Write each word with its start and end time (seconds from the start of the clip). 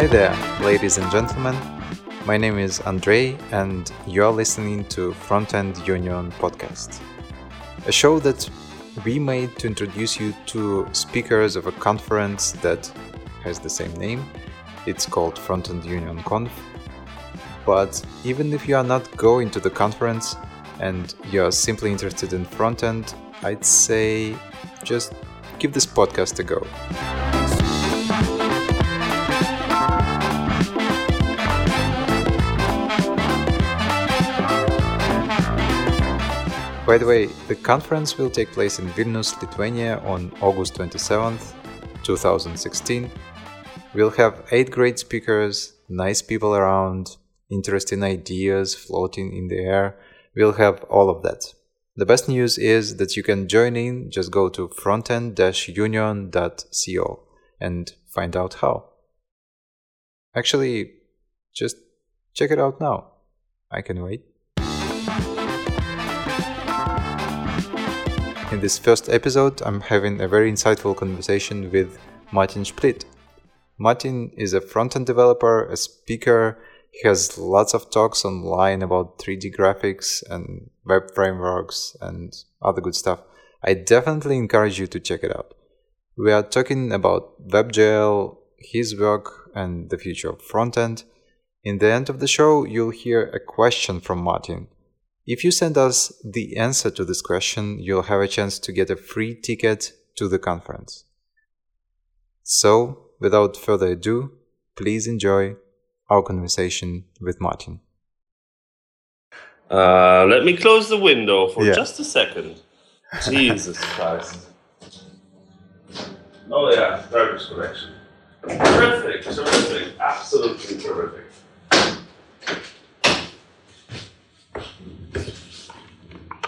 Hi 0.00 0.06
there, 0.06 0.34
ladies 0.62 0.96
and 0.96 1.10
gentlemen. 1.10 1.54
My 2.24 2.38
name 2.38 2.58
is 2.58 2.80
Andrei, 2.86 3.36
and 3.52 3.92
you're 4.06 4.32
listening 4.32 4.86
to 4.86 5.10
Frontend 5.10 5.86
Union 5.86 6.32
podcast, 6.40 7.02
a 7.86 7.92
show 7.92 8.18
that 8.20 8.48
we 9.04 9.18
made 9.18 9.58
to 9.58 9.66
introduce 9.66 10.18
you 10.18 10.32
to 10.46 10.88
speakers 10.92 11.54
of 11.54 11.66
a 11.66 11.72
conference 11.72 12.52
that 12.62 12.90
has 13.44 13.58
the 13.58 13.68
same 13.68 13.92
name. 13.96 14.24
It's 14.86 15.04
called 15.04 15.34
Frontend 15.34 15.84
Union 15.84 16.22
Conf. 16.22 16.50
But 17.66 18.02
even 18.24 18.54
if 18.54 18.66
you 18.66 18.76
are 18.76 18.82
not 18.82 19.14
going 19.18 19.50
to 19.50 19.60
the 19.60 19.68
conference 19.68 20.34
and 20.80 21.14
you're 21.30 21.52
simply 21.52 21.90
interested 21.90 22.32
in 22.32 22.46
frontend, 22.46 23.14
I'd 23.42 23.66
say 23.66 24.34
just 24.82 25.12
give 25.58 25.74
this 25.74 25.84
podcast 25.84 26.38
a 26.38 26.42
go. 26.42 27.19
By 36.90 36.98
the 36.98 37.06
way, 37.06 37.26
the 37.46 37.54
conference 37.54 38.18
will 38.18 38.30
take 38.30 38.50
place 38.50 38.80
in 38.80 38.88
Vilnius, 38.88 39.40
Lithuania 39.40 39.98
on 39.98 40.32
August 40.40 40.74
27th, 40.74 41.54
2016. 42.02 43.08
We'll 43.94 44.10
have 44.10 44.44
eight 44.50 44.72
great 44.72 44.98
speakers, 44.98 45.74
nice 45.88 46.20
people 46.20 46.56
around, 46.56 47.16
interesting 47.48 48.02
ideas 48.02 48.74
floating 48.74 49.36
in 49.36 49.46
the 49.46 49.60
air. 49.60 50.00
We'll 50.34 50.54
have 50.54 50.82
all 50.90 51.08
of 51.08 51.22
that. 51.22 51.54
The 51.94 52.06
best 52.06 52.28
news 52.28 52.58
is 52.58 52.96
that 52.96 53.16
you 53.16 53.22
can 53.22 53.46
join 53.46 53.76
in, 53.76 54.10
just 54.10 54.32
go 54.32 54.48
to 54.48 54.66
frontend-union.co 54.70 57.22
and 57.60 57.92
find 58.08 58.36
out 58.36 58.54
how. 58.54 58.86
Actually, 60.34 60.94
just 61.54 61.76
check 62.34 62.50
it 62.50 62.58
out 62.58 62.80
now. 62.80 63.12
I 63.70 63.80
can 63.80 64.02
wait. 64.02 64.29
In 68.50 68.60
this 68.60 68.80
first 68.80 69.08
episode, 69.08 69.62
I'm 69.62 69.80
having 69.80 70.20
a 70.20 70.26
very 70.26 70.50
insightful 70.50 70.96
conversation 70.96 71.70
with 71.70 71.96
Martin 72.32 72.64
Splitt. 72.64 73.04
Martin 73.78 74.32
is 74.36 74.52
a 74.52 74.60
front-end 74.60 75.06
developer, 75.06 75.66
a 75.66 75.76
speaker. 75.76 76.58
He 76.90 77.06
has 77.06 77.38
lots 77.38 77.74
of 77.74 77.92
talks 77.92 78.24
online 78.24 78.82
about 78.82 79.20
3D 79.20 79.54
graphics 79.56 80.28
and 80.28 80.68
web 80.84 81.14
frameworks 81.14 81.96
and 82.00 82.34
other 82.60 82.80
good 82.80 82.96
stuff. 82.96 83.20
I 83.62 83.74
definitely 83.74 84.36
encourage 84.38 84.80
you 84.80 84.88
to 84.88 84.98
check 84.98 85.22
it 85.22 85.30
out. 85.30 85.54
We 86.16 86.32
are 86.32 86.42
talking 86.42 86.90
about 86.90 87.46
WebGL, 87.46 88.36
his 88.58 88.98
work, 88.98 89.48
and 89.54 89.90
the 89.90 89.98
future 89.98 90.30
of 90.30 90.42
frontend. 90.42 91.04
In 91.62 91.78
the 91.78 91.92
end 91.92 92.08
of 92.08 92.18
the 92.18 92.26
show, 92.26 92.64
you'll 92.64 92.90
hear 92.90 93.28
a 93.28 93.38
question 93.38 94.00
from 94.00 94.20
Martin– 94.20 94.66
if 95.32 95.44
you 95.44 95.52
send 95.52 95.78
us 95.78 96.12
the 96.24 96.56
answer 96.56 96.90
to 96.90 97.04
this 97.04 97.22
question, 97.22 97.78
you'll 97.78 98.10
have 98.10 98.20
a 98.20 98.26
chance 98.26 98.58
to 98.58 98.72
get 98.72 98.90
a 98.90 98.96
free 98.96 99.32
ticket 99.40 99.92
to 100.16 100.26
the 100.26 100.40
conference. 100.40 101.04
So, 102.42 103.10
without 103.20 103.56
further 103.56 103.92
ado, 103.92 104.32
please 104.76 105.06
enjoy 105.06 105.54
our 106.08 106.22
conversation 106.22 107.04
with 107.20 107.40
Martin. 107.40 107.78
Uh, 109.70 110.24
let 110.24 110.44
me 110.44 110.56
close 110.56 110.88
the 110.88 110.98
window 110.98 111.46
for 111.46 111.64
yeah. 111.64 111.74
just 111.74 112.00
a 112.00 112.04
second. 112.04 112.60
Jesus 113.30 113.78
Christ. 113.94 114.48
Oh, 116.50 116.72
yeah, 116.72 117.04
garbage 117.12 117.46
collection. 117.46 117.90
Terrific, 118.42 119.22
terrific, 119.22 119.92
absolutely 120.00 120.78
terrific. 120.78 121.29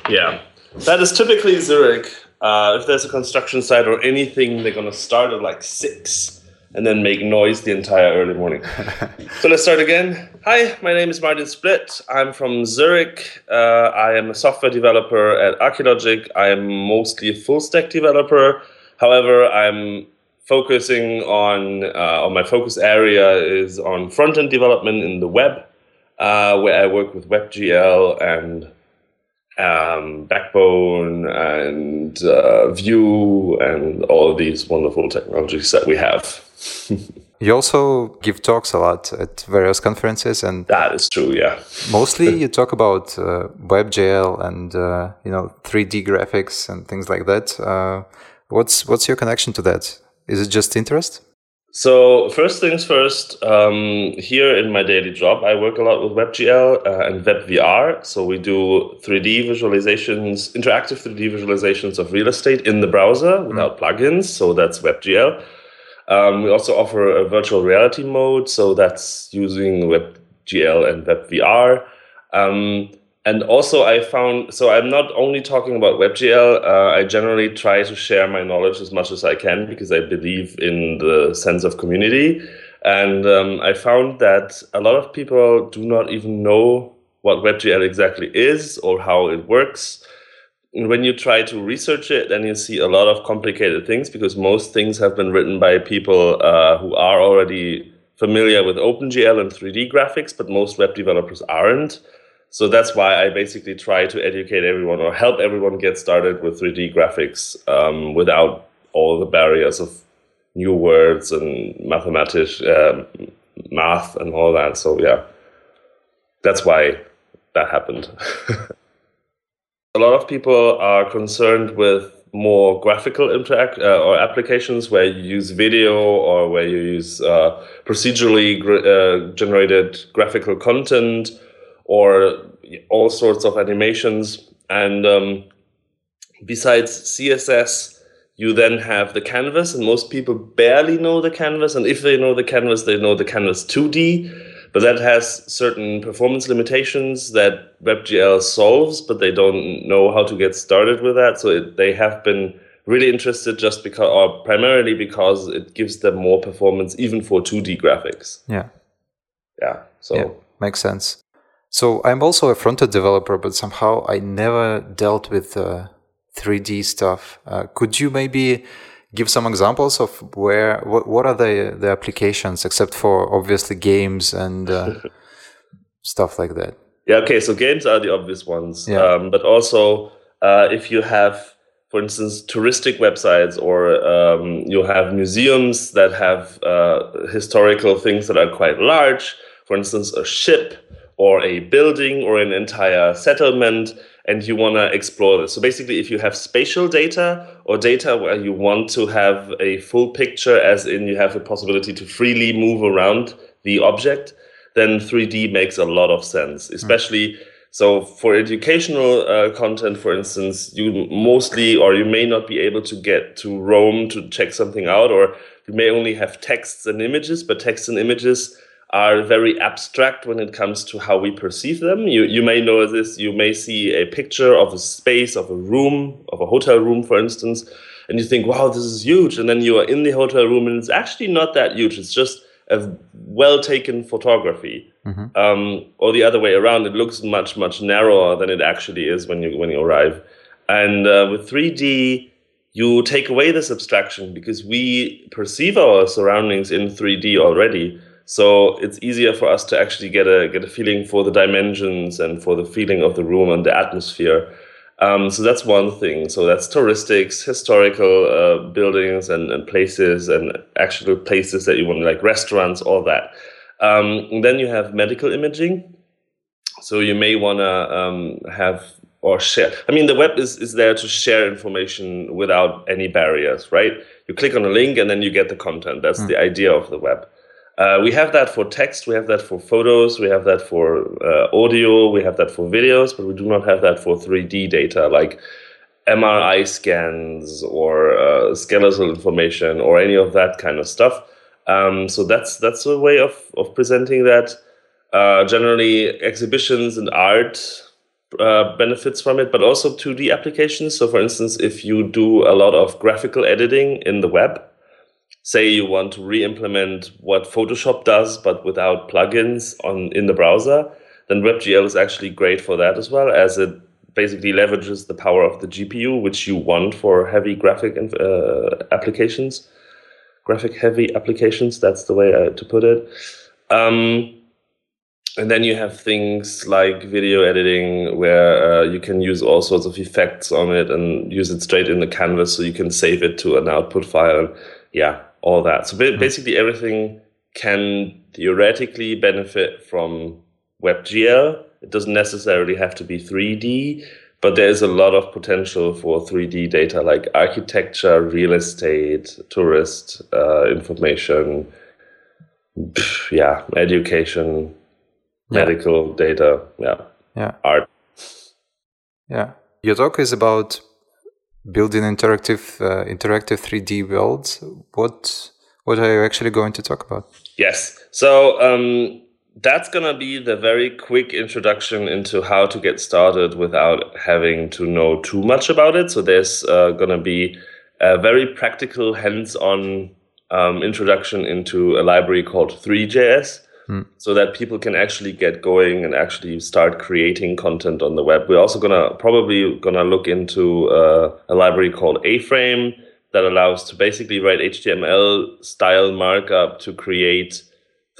Yeah, 0.08 0.40
that 0.86 1.00
is 1.00 1.12
typically 1.12 1.60
Zurich. 1.60 2.06
Uh, 2.40 2.76
if 2.80 2.86
there's 2.86 3.04
a 3.04 3.08
construction 3.08 3.62
site 3.62 3.86
or 3.86 4.02
anything, 4.02 4.62
they're 4.62 4.74
gonna 4.74 4.92
start 4.92 5.32
at 5.32 5.42
like 5.42 5.62
six 5.62 6.42
and 6.74 6.86
then 6.86 7.02
make 7.02 7.22
noise 7.22 7.62
the 7.62 7.70
entire 7.70 8.12
early 8.14 8.34
morning. 8.34 8.62
so 9.40 9.48
let's 9.48 9.62
start 9.62 9.78
again. 9.78 10.28
Hi, 10.44 10.76
my 10.82 10.94
name 10.94 11.10
is 11.10 11.20
Martin 11.20 11.44
Splitt. 11.44 12.00
I'm 12.08 12.32
from 12.32 12.64
Zurich. 12.64 13.44
Uh, 13.50 13.92
I 13.94 14.16
am 14.16 14.30
a 14.30 14.34
software 14.34 14.70
developer 14.70 15.38
at 15.38 15.58
Archilogic. 15.60 16.28
I 16.34 16.48
am 16.48 16.66
mostly 16.66 17.28
a 17.28 17.34
full 17.34 17.60
stack 17.60 17.90
developer. 17.90 18.62
However, 18.96 19.46
I'm 19.46 20.06
focusing 20.46 21.22
on, 21.22 21.84
uh, 21.94 22.28
my 22.30 22.42
focus 22.42 22.78
area 22.78 23.32
is 23.36 23.78
on 23.78 24.10
front 24.10 24.38
end 24.38 24.50
development 24.50 25.04
in 25.04 25.20
the 25.20 25.28
web, 25.28 25.64
uh, 26.18 26.58
where 26.60 26.82
I 26.82 26.86
work 26.86 27.14
with 27.14 27.28
WebGL 27.28 28.20
and 28.22 28.68
um, 29.62 30.24
Backbone 30.24 31.28
and 31.28 32.22
uh, 32.22 32.72
Vue 32.72 33.58
and 33.60 34.04
all 34.04 34.34
these 34.34 34.68
wonderful 34.68 35.08
technologies 35.08 35.70
that 35.70 35.86
we 35.86 35.96
have. 35.96 36.40
you 37.40 37.54
also 37.54 38.08
give 38.22 38.42
talks 38.42 38.72
a 38.72 38.78
lot 38.78 39.12
at 39.12 39.44
various 39.48 39.80
conferences, 39.80 40.42
and 40.42 40.66
that 40.66 40.94
is 40.94 41.08
true. 41.08 41.32
Yeah, 41.32 41.58
mostly 41.90 42.34
you 42.40 42.48
talk 42.48 42.72
about 42.72 43.18
uh, 43.18 43.48
WebGL 43.66 44.44
and 44.44 44.74
uh, 44.74 45.12
you 45.24 45.30
know 45.30 45.52
3D 45.64 46.06
graphics 46.06 46.68
and 46.68 46.86
things 46.86 47.08
like 47.08 47.26
that. 47.26 47.58
Uh, 47.60 48.04
what's 48.48 48.86
what's 48.86 49.08
your 49.08 49.16
connection 49.16 49.52
to 49.54 49.62
that? 49.62 49.98
Is 50.28 50.40
it 50.40 50.48
just 50.48 50.76
interest? 50.76 51.20
So 51.74 52.28
first 52.28 52.60
things 52.60 52.84
first, 52.84 53.42
um, 53.42 54.12
here 54.18 54.54
in 54.54 54.70
my 54.70 54.82
daily 54.82 55.10
job, 55.10 55.42
I 55.42 55.54
work 55.54 55.78
a 55.78 55.82
lot 55.82 56.02
with 56.02 56.12
WebGL 56.12 56.86
uh, 56.86 57.06
and 57.06 57.24
WebVR. 57.24 58.04
So 58.04 58.26
we 58.26 58.36
do 58.36 58.94
3D 59.02 59.48
visualizations, 59.48 60.52
interactive 60.52 61.00
3D 61.02 61.32
visualizations 61.32 61.98
of 61.98 62.12
real 62.12 62.28
estate 62.28 62.66
in 62.66 62.80
the 62.80 62.86
browser 62.86 63.38
mm. 63.38 63.46
without 63.48 63.78
mm. 63.78 63.80
plugins. 63.80 64.24
So 64.24 64.52
that's 64.52 64.80
WebGL. 64.80 65.42
Um, 66.08 66.42
we 66.42 66.50
also 66.50 66.76
offer 66.76 67.08
a 67.08 67.26
virtual 67.26 67.62
reality 67.62 68.04
mode. 68.04 68.50
So 68.50 68.74
that's 68.74 69.32
using 69.32 69.84
WebGL 69.84 70.92
and 70.92 71.06
WebVR. 71.06 71.86
Um, 72.34 72.90
and 73.24 73.42
also 73.44 73.84
I 73.84 74.02
found 74.02 74.52
so 74.52 74.70
I'm 74.70 74.90
not 74.90 75.12
only 75.14 75.40
talking 75.40 75.76
about 75.76 76.00
WebGL. 76.00 76.64
Uh, 76.64 76.96
I 76.96 77.04
generally 77.04 77.48
try 77.50 77.82
to 77.82 77.94
share 77.94 78.26
my 78.26 78.42
knowledge 78.42 78.80
as 78.80 78.90
much 78.90 79.10
as 79.10 79.24
I 79.24 79.34
can 79.34 79.66
because 79.66 79.92
I 79.92 80.00
believe 80.00 80.58
in 80.58 80.98
the 80.98 81.34
sense 81.34 81.62
of 81.62 81.78
community. 81.78 82.40
And 82.84 83.24
um, 83.26 83.60
I 83.60 83.74
found 83.74 84.18
that 84.18 84.60
a 84.74 84.80
lot 84.80 84.96
of 84.96 85.12
people 85.12 85.70
do 85.70 85.84
not 85.84 86.10
even 86.10 86.42
know 86.42 86.92
what 87.20 87.44
WebGL 87.44 87.86
exactly 87.86 88.28
is 88.34 88.78
or 88.78 89.00
how 89.00 89.28
it 89.28 89.46
works. 89.46 90.04
And 90.74 90.88
when 90.88 91.04
you 91.04 91.12
try 91.12 91.42
to 91.42 91.62
research 91.62 92.10
it, 92.10 92.28
then 92.28 92.44
you 92.44 92.56
see 92.56 92.78
a 92.78 92.88
lot 92.88 93.06
of 93.06 93.24
complicated 93.24 93.86
things 93.86 94.10
because 94.10 94.36
most 94.36 94.72
things 94.72 94.98
have 94.98 95.14
been 95.14 95.30
written 95.30 95.60
by 95.60 95.78
people 95.78 96.42
uh, 96.42 96.78
who 96.78 96.96
are 96.96 97.20
already 97.20 97.92
familiar 98.16 98.64
with 98.64 98.76
OpenGL 98.76 99.40
and 99.40 99.52
3D 99.52 99.92
graphics, 99.92 100.36
but 100.36 100.48
most 100.48 100.78
web 100.78 100.94
developers 100.94 101.42
aren't. 101.42 102.00
So 102.52 102.68
that's 102.68 102.94
why 102.94 103.24
I 103.24 103.30
basically 103.30 103.74
try 103.74 104.06
to 104.06 104.22
educate 104.22 104.62
everyone 104.62 105.00
or 105.00 105.14
help 105.14 105.40
everyone 105.40 105.78
get 105.78 105.96
started 105.96 106.42
with 106.42 106.60
3D 106.60 106.94
graphics 106.94 107.56
um, 107.66 108.12
without 108.12 108.68
all 108.92 109.18
the 109.18 109.24
barriers 109.24 109.80
of 109.80 110.02
new 110.54 110.74
words 110.74 111.32
and 111.32 111.74
mathematics, 111.80 112.60
um, 112.60 113.06
math, 113.70 114.16
and 114.16 114.34
all 114.34 114.52
that. 114.52 114.76
So 114.76 115.00
yeah, 115.00 115.24
that's 116.42 116.62
why 116.62 117.00
that 117.54 117.70
happened. 117.70 118.10
a 119.94 119.98
lot 119.98 120.12
of 120.12 120.28
people 120.28 120.76
are 120.78 121.10
concerned 121.10 121.74
with 121.74 122.12
more 122.34 122.82
graphical 122.82 123.34
interact 123.34 123.78
uh, 123.78 124.02
or 124.02 124.18
applications 124.18 124.90
where 124.90 125.04
you 125.04 125.22
use 125.22 125.52
video 125.52 125.98
or 125.98 126.50
where 126.50 126.68
you 126.68 126.76
use 126.76 127.22
uh, 127.22 127.66
procedurally 127.86 128.60
uh, 128.60 129.32
generated 129.36 130.04
graphical 130.12 130.54
content 130.54 131.30
or 131.92 132.40
all 132.88 133.10
sorts 133.10 133.44
of 133.44 133.58
animations. 133.58 134.48
And 134.70 135.04
um, 135.04 135.44
besides 136.46 136.90
CSS, 136.90 138.00
you 138.36 138.54
then 138.54 138.78
have 138.78 139.12
the 139.12 139.20
canvas, 139.20 139.74
and 139.74 139.84
most 139.84 140.08
people 140.08 140.34
barely 140.34 140.96
know 140.96 141.20
the 141.20 141.30
canvas. 141.30 141.74
And 141.74 141.86
if 141.86 142.00
they 142.00 142.16
know 142.16 142.34
the 142.34 142.44
canvas, 142.44 142.84
they 142.84 142.96
know 142.96 143.14
the 143.14 143.26
canvas 143.26 143.62
2D. 143.66 144.48
But 144.72 144.80
that 144.80 145.00
has 145.00 145.44
certain 145.52 146.00
performance 146.00 146.48
limitations 146.48 147.32
that 147.32 147.78
WebGL 147.84 148.40
solves, 148.40 149.02
but 149.02 149.20
they 149.20 149.30
don't 149.30 149.86
know 149.86 150.10
how 150.14 150.24
to 150.24 150.34
get 150.34 150.54
started 150.54 151.02
with 151.02 151.14
that. 151.16 151.38
So 151.40 151.48
it, 151.50 151.76
they 151.76 151.92
have 151.92 152.24
been 152.24 152.58
really 152.86 153.10
interested 153.10 153.58
just 153.58 153.84
because, 153.84 154.08
or 154.08 154.42
primarily 154.44 154.94
because 154.94 155.48
it 155.48 155.74
gives 155.74 155.98
them 155.98 156.14
more 156.14 156.40
performance 156.40 156.96
even 156.98 157.20
for 157.20 157.42
2D 157.42 157.82
graphics. 157.82 158.38
Yeah. 158.48 158.70
Yeah. 159.60 159.82
So 160.00 160.16
yeah, 160.16 160.28
makes 160.58 160.80
sense. 160.80 161.21
So 161.72 162.02
I'm 162.04 162.22
also 162.22 162.48
a 162.50 162.54
front-end 162.54 162.92
developer, 162.92 163.38
but 163.38 163.54
somehow 163.54 164.04
I 164.06 164.18
never 164.20 164.80
dealt 164.80 165.30
with 165.30 165.56
uh, 165.56 165.88
3D 166.36 166.84
stuff. 166.84 167.38
Uh, 167.46 167.64
could 167.74 167.98
you 167.98 168.10
maybe 168.10 168.64
give 169.14 169.28
some 169.28 169.46
examples 169.46 170.00
of 170.00 170.10
where 170.36 170.80
what, 170.84 171.06
what 171.06 171.26
are 171.26 171.34
the 171.34 171.76
the 171.78 171.88
applications 171.88 172.64
except 172.64 172.94
for 172.94 173.34
obviously 173.34 173.76
games 173.76 174.32
and 174.32 174.70
uh, 174.70 174.94
stuff 176.02 176.38
like 176.38 176.54
that 176.54 176.76
yeah 177.06 177.16
okay 177.16 177.38
so 177.40 177.54
games 177.54 177.84
are 177.86 178.00
the 178.00 178.12
obvious 178.12 178.46
ones 178.46 178.88
Yeah. 178.88 179.04
um, 179.04 179.30
but 179.30 179.42
also 179.42 180.10
uh, 180.40 180.68
if 180.70 180.90
you 180.90 181.02
have 181.02 181.36
for 181.90 182.02
instance 182.02 182.42
touristic 182.42 182.98
websites 182.98 183.60
or 183.60 184.02
um, 184.06 184.64
you 184.66 184.82
have 184.82 185.12
museums 185.12 185.92
that 185.92 186.12
have 186.14 186.58
uh, 186.62 187.26
historical 187.32 187.98
things 187.98 188.28
that 188.28 188.38
are 188.38 188.50
quite 188.56 188.78
large 188.78 189.34
for 189.66 189.76
instance 189.76 190.12
a 190.14 190.24
ship 190.24 190.74
or 191.22 191.40
a 191.44 191.60
building 191.60 192.24
or 192.24 192.40
an 192.40 192.50
entire 192.50 193.14
settlement 193.14 193.94
and 194.24 194.42
you 194.42 194.56
want 194.56 194.74
to 194.74 194.92
explore 194.92 195.40
this. 195.40 195.52
So 195.52 195.60
basically 195.60 196.00
if 196.00 196.10
you 196.10 196.18
have 196.18 196.36
spatial 196.36 196.88
data 196.88 197.46
or 197.64 197.78
data 197.78 198.16
where 198.16 198.34
you 198.34 198.52
want 198.52 198.90
to 198.90 199.06
have 199.06 199.52
a 199.60 199.78
full 199.82 200.10
picture 200.10 200.60
as 200.60 200.84
in 200.84 201.06
you 201.06 201.16
have 201.16 201.32
the 201.32 201.38
possibility 201.38 201.92
to 201.92 202.04
freely 202.04 202.52
move 202.52 202.82
around 202.82 203.34
the 203.62 203.78
object 203.78 204.34
then 204.74 204.98
3d 204.98 205.52
makes 205.52 205.78
a 205.78 205.84
lot 205.84 206.10
of 206.10 206.24
sense 206.24 206.70
especially 206.70 207.38
so 207.70 208.04
for 208.04 208.34
educational 208.34 209.20
uh, 209.28 209.50
content 209.54 209.96
for 209.98 210.12
instance 210.12 210.74
you 210.74 211.06
mostly 211.08 211.76
or 211.76 211.94
you 211.94 212.04
may 212.04 212.26
not 212.26 212.48
be 212.48 212.58
able 212.58 212.82
to 212.82 212.96
get 212.96 213.36
to 213.36 213.60
rome 213.60 214.08
to 214.08 214.28
check 214.30 214.52
something 214.52 214.86
out 214.88 215.12
or 215.12 215.36
you 215.68 215.74
may 215.74 215.88
only 215.88 216.14
have 216.14 216.40
texts 216.40 216.84
and 216.86 217.00
images 217.00 217.44
but 217.44 217.60
texts 217.60 217.88
and 217.88 217.98
images 217.98 218.56
are 218.92 219.22
very 219.22 219.58
abstract 219.60 220.26
when 220.26 220.38
it 220.38 220.52
comes 220.52 220.84
to 220.84 220.98
how 220.98 221.18
we 221.18 221.30
perceive 221.30 221.80
them. 221.80 222.06
You 222.08 222.24
you 222.24 222.42
may 222.42 222.60
know 222.60 222.86
this. 222.86 223.18
You 223.18 223.32
may 223.32 223.52
see 223.52 223.94
a 223.94 224.06
picture 224.06 224.54
of 224.54 224.72
a 224.72 224.78
space, 224.78 225.36
of 225.36 225.50
a 225.50 225.56
room, 225.56 226.24
of 226.32 226.40
a 226.40 226.46
hotel 226.46 226.78
room, 226.78 227.02
for 227.02 227.18
instance, 227.18 227.64
and 228.08 228.18
you 228.18 228.24
think, 228.24 228.46
"Wow, 228.46 228.68
this 228.68 228.84
is 228.84 229.04
huge." 229.04 229.38
And 229.38 229.48
then 229.48 229.62
you 229.62 229.78
are 229.78 229.84
in 229.84 230.02
the 230.02 230.10
hotel 230.10 230.44
room, 230.44 230.66
and 230.66 230.78
it's 230.78 230.90
actually 230.90 231.28
not 231.28 231.54
that 231.54 231.76
huge. 231.76 231.98
It's 231.98 232.12
just 232.12 232.42
a 232.68 232.90
well 233.14 233.60
taken 233.60 234.04
photography. 234.04 234.92
Um, 235.34 235.84
or 235.98 236.12
the 236.12 236.22
other 236.22 236.38
way 236.38 236.54
around, 236.54 236.86
it 236.86 236.92
looks 236.92 237.22
much 237.22 237.56
much 237.56 237.82
narrower 237.82 238.36
than 238.36 238.50
it 238.50 238.60
actually 238.60 239.08
is 239.08 239.26
when 239.26 239.42
you 239.42 239.56
when 239.56 239.70
you 239.70 239.80
arrive. 239.80 240.20
And 240.68 241.06
uh, 241.06 241.28
with 241.30 241.50
3D, 241.50 242.30
you 242.72 243.02
take 243.02 243.28
away 243.28 243.50
this 243.50 243.70
abstraction 243.70 244.32
because 244.32 244.64
we 244.64 245.28
perceive 245.32 245.76
our 245.76 246.06
surroundings 246.06 246.70
in 246.70 246.88
3D 246.88 247.36
already. 247.36 248.00
So 248.24 248.76
it's 248.78 248.98
easier 249.02 249.34
for 249.34 249.48
us 249.48 249.64
to 249.64 249.80
actually 249.80 250.08
get 250.08 250.26
a 250.26 250.48
get 250.48 250.64
a 250.64 250.68
feeling 250.68 251.04
for 251.04 251.24
the 251.24 251.30
dimensions 251.30 252.20
and 252.20 252.42
for 252.42 252.56
the 252.56 252.64
feeling 252.64 253.02
of 253.02 253.16
the 253.16 253.24
room 253.24 253.50
and 253.50 253.66
the 253.66 253.76
atmosphere. 253.76 254.52
Um, 254.98 255.30
so 255.30 255.42
that's 255.42 255.64
one 255.64 255.90
thing. 255.98 256.28
So 256.28 256.46
that's 256.46 256.68
touristics, 256.68 257.44
historical 257.44 258.26
uh, 258.26 258.68
buildings 258.68 259.28
and, 259.28 259.50
and 259.50 259.66
places, 259.66 260.28
and 260.28 260.56
actual 260.78 261.16
places 261.16 261.64
that 261.64 261.76
you 261.76 261.86
want, 261.86 262.02
like 262.02 262.22
restaurants, 262.22 262.80
all 262.80 263.02
that. 263.04 263.32
Um, 263.80 264.42
then 264.42 264.60
you 264.60 264.68
have 264.68 264.94
medical 264.94 265.32
imaging. 265.32 265.92
So 266.82 267.00
you 267.00 267.16
may 267.16 267.34
want 267.34 267.58
to 267.58 267.98
um, 267.98 268.38
have 268.52 268.84
or 269.22 269.38
share. 269.38 269.72
I 269.88 269.92
mean, 269.92 270.06
the 270.06 270.14
web 270.14 270.38
is, 270.38 270.58
is 270.58 270.74
there 270.74 270.94
to 270.94 271.08
share 271.08 271.50
information 271.50 272.34
without 272.34 272.84
any 272.88 273.08
barriers, 273.08 273.70
right? 273.70 273.92
You 274.28 274.34
click 274.34 274.54
on 274.54 274.64
a 274.64 274.68
link 274.68 274.98
and 274.98 275.08
then 275.08 275.22
you 275.22 275.30
get 275.30 275.48
the 275.48 275.56
content. 275.56 276.02
That's 276.02 276.24
the 276.26 276.36
idea 276.36 276.72
of 276.72 276.90
the 276.90 276.98
web. 276.98 277.26
Uh, 277.78 277.98
we 278.02 278.12
have 278.12 278.32
that 278.32 278.50
for 278.50 278.64
text, 278.64 279.06
we 279.06 279.14
have 279.14 279.26
that 279.26 279.40
for 279.40 279.58
photos, 279.58 280.18
we 280.18 280.28
have 280.28 280.44
that 280.44 280.60
for 280.60 281.06
uh, 281.24 281.48
audio, 281.56 282.10
we 282.10 282.22
have 282.22 282.36
that 282.36 282.50
for 282.50 282.68
videos, 282.68 283.16
but 283.16 283.26
we 283.26 283.34
do 283.34 283.46
not 283.46 283.66
have 283.66 283.80
that 283.80 283.98
for 283.98 284.16
3D 284.16 284.68
data 284.68 285.08
like 285.08 285.40
MRI 286.06 286.66
scans 286.68 287.62
or 287.62 288.18
uh, 288.18 288.54
skeletal 288.54 289.08
information 289.08 289.80
or 289.80 289.98
any 289.98 290.14
of 290.14 290.32
that 290.32 290.58
kind 290.58 290.78
of 290.78 290.86
stuff. 290.86 291.22
Um, 291.66 292.08
so 292.08 292.24
that's 292.24 292.58
that's 292.58 292.84
a 292.86 292.98
way 292.98 293.18
of, 293.18 293.34
of 293.56 293.74
presenting 293.74 294.24
that. 294.24 294.54
Uh, 295.12 295.44
generally, 295.44 296.08
exhibitions 296.22 296.96
and 296.96 297.10
art 297.10 297.82
uh, 298.40 298.76
benefits 298.78 299.20
from 299.20 299.38
it, 299.38 299.52
but 299.52 299.62
also 299.62 299.94
2D 299.94 300.32
applications. 300.32 300.96
So, 300.96 301.06
for 301.06 301.20
instance, 301.20 301.60
if 301.60 301.84
you 301.84 302.08
do 302.08 302.48
a 302.48 302.54
lot 302.54 302.74
of 302.74 302.98
graphical 302.98 303.44
editing 303.44 304.02
in 304.06 304.20
the 304.20 304.28
web, 304.28 304.62
say 305.42 305.68
you 305.68 305.86
want 305.86 306.12
to 306.12 306.24
re-implement 306.24 307.10
what 307.20 307.44
Photoshop 307.44 308.04
does, 308.04 308.38
but 308.38 308.64
without 308.64 309.10
plugins 309.10 309.74
on 309.84 310.12
in 310.12 310.26
the 310.26 310.32
browser, 310.32 310.88
then 311.28 311.42
WebGL 311.42 311.84
is 311.84 311.96
actually 311.96 312.30
great 312.30 312.60
for 312.60 312.76
that 312.76 312.98
as 312.98 313.10
well, 313.10 313.30
as 313.30 313.58
it 313.58 313.74
basically 314.14 314.52
leverages 314.52 315.06
the 315.06 315.14
power 315.14 315.42
of 315.42 315.60
the 315.60 315.66
GPU, 315.66 316.20
which 316.20 316.46
you 316.46 316.56
want 316.56 316.94
for 316.94 317.26
heavy 317.26 317.54
graphic 317.54 317.96
uh, 318.20 318.70
applications, 318.92 319.68
graphic 320.44 320.76
heavy 320.76 321.14
applications. 321.14 321.80
That's 321.80 322.04
the 322.04 322.14
way 322.14 322.32
uh, 322.34 322.50
to 322.50 322.64
put 322.64 322.84
it. 322.84 323.08
Um, 323.70 324.38
and 325.38 325.50
then 325.50 325.64
you 325.64 325.74
have 325.74 325.98
things 325.98 326.66
like 326.68 327.04
video 327.04 327.42
editing 327.42 328.18
where 328.18 328.80
uh, 328.80 328.82
you 328.82 329.00
can 329.00 329.22
use 329.22 329.40
all 329.40 329.62
sorts 329.62 329.86
of 329.86 329.96
effects 329.96 330.52
on 330.52 330.74
it 330.74 330.90
and 330.90 331.32
use 331.32 331.48
it 331.48 331.62
straight 331.62 331.88
in 331.88 332.00
the 332.00 332.06
canvas 332.06 332.54
so 332.54 332.62
you 332.62 332.72
can 332.72 332.90
save 332.90 333.22
it 333.22 333.38
to 333.38 333.56
an 333.56 333.66
output 333.66 334.04
file. 334.04 334.54
Yeah, 334.92 335.22
all 335.40 335.62
that. 335.62 335.86
So 335.88 335.96
basically, 335.96 336.56
everything 336.56 337.20
can 337.54 338.20
theoretically 338.34 339.14
benefit 339.14 339.84
from 339.86 340.38
WebGL. 340.82 341.62
It 341.82 341.90
doesn't 341.90 342.12
necessarily 342.12 342.74
have 342.76 342.94
to 342.96 343.04
be 343.04 343.18
3D, 343.18 344.04
but 344.40 344.56
there 344.56 344.68
is 344.68 344.82
a 344.82 344.86
lot 344.86 345.14
of 345.14 345.32
potential 345.32 345.94
for 345.94 346.20
3D 346.20 346.70
data 346.70 347.02
like 347.02 347.28
architecture, 347.34 348.20
real 348.22 348.52
estate, 348.52 349.38
tourist 349.50 350.22
uh, 350.32 350.70
information, 350.70 351.66
yeah, 353.30 353.62
education, 353.76 354.74
Yeah. 355.50 355.64
medical 355.64 356.14
data, 356.14 356.60
yeah, 356.78 357.00
yeah 357.36 357.52
art. 357.64 357.88
yeah 359.28 359.50
your 359.82 359.94
talk 359.94 360.18
is 360.18 360.32
about 360.32 360.80
building 361.70 362.02
interactive 362.02 362.80
uh, 362.80 363.04
interactive 363.04 363.60
3d 363.60 364.08
worlds 364.08 364.62
what 364.94 365.50
what 365.84 365.98
are 365.98 366.12
you 366.12 366.24
actually 366.24 366.50
going 366.50 366.72
to 366.72 366.82
talk 366.82 367.06
about 367.06 367.28
Yes. 367.56 367.98
So 368.10 368.60
um, 368.60 369.22
that's 369.60 369.88
to 370.10 370.18
be 370.18 370.38
the 370.38 370.56
very 370.56 370.90
quick 370.90 371.32
introduction 371.32 372.08
into 372.08 372.42
how 372.42 372.66
to 372.66 372.78
get 372.78 373.00
started 373.00 373.54
without 373.54 374.16
having 374.18 374.70
to 374.70 374.86
know 374.86 375.20
too 375.20 375.42
much 375.42 375.68
about 375.68 375.96
it. 375.96 376.10
So 376.10 376.22
there's 376.22 376.64
uh, 376.64 376.92
to 377.10 377.18
be 377.18 377.58
a 378.00 378.18
very 378.18 378.46
practical, 378.46 379.14
hands 379.14 379.54
on 379.54 380.10
um, 380.50 380.82
introduction 380.82 381.44
into 381.44 381.98
a 381.98 382.02
library 382.02 382.42
called 382.42 382.78
Three.js. 382.80 383.60
So 384.18 384.34
that 384.34 384.54
people 384.54 384.78
can 384.78 384.94
actually 384.94 385.32
get 385.32 385.62
going 385.62 386.04
and 386.04 386.14
actually 386.14 386.60
start 386.60 386.98
creating 386.98 387.56
content 387.56 388.02
on 388.02 388.16
the 388.16 388.24
web. 388.24 388.42
We're 388.48 388.58
also 388.58 388.78
gonna 388.78 389.14
probably 389.14 389.78
gonna 389.80 390.04
look 390.04 390.26
into 390.28 390.88
uh, 390.88 391.36
a 391.48 391.54
library 391.54 391.90
called 391.90 392.24
A-Frame 392.24 392.94
that 393.32 393.44
allows 393.44 393.84
to 393.84 393.96
basically 393.96 394.40
write 394.40 394.60
HTML 394.60 395.64
style 395.64 396.12
markup 396.12 396.78
to 396.80 396.92
create 396.92 397.62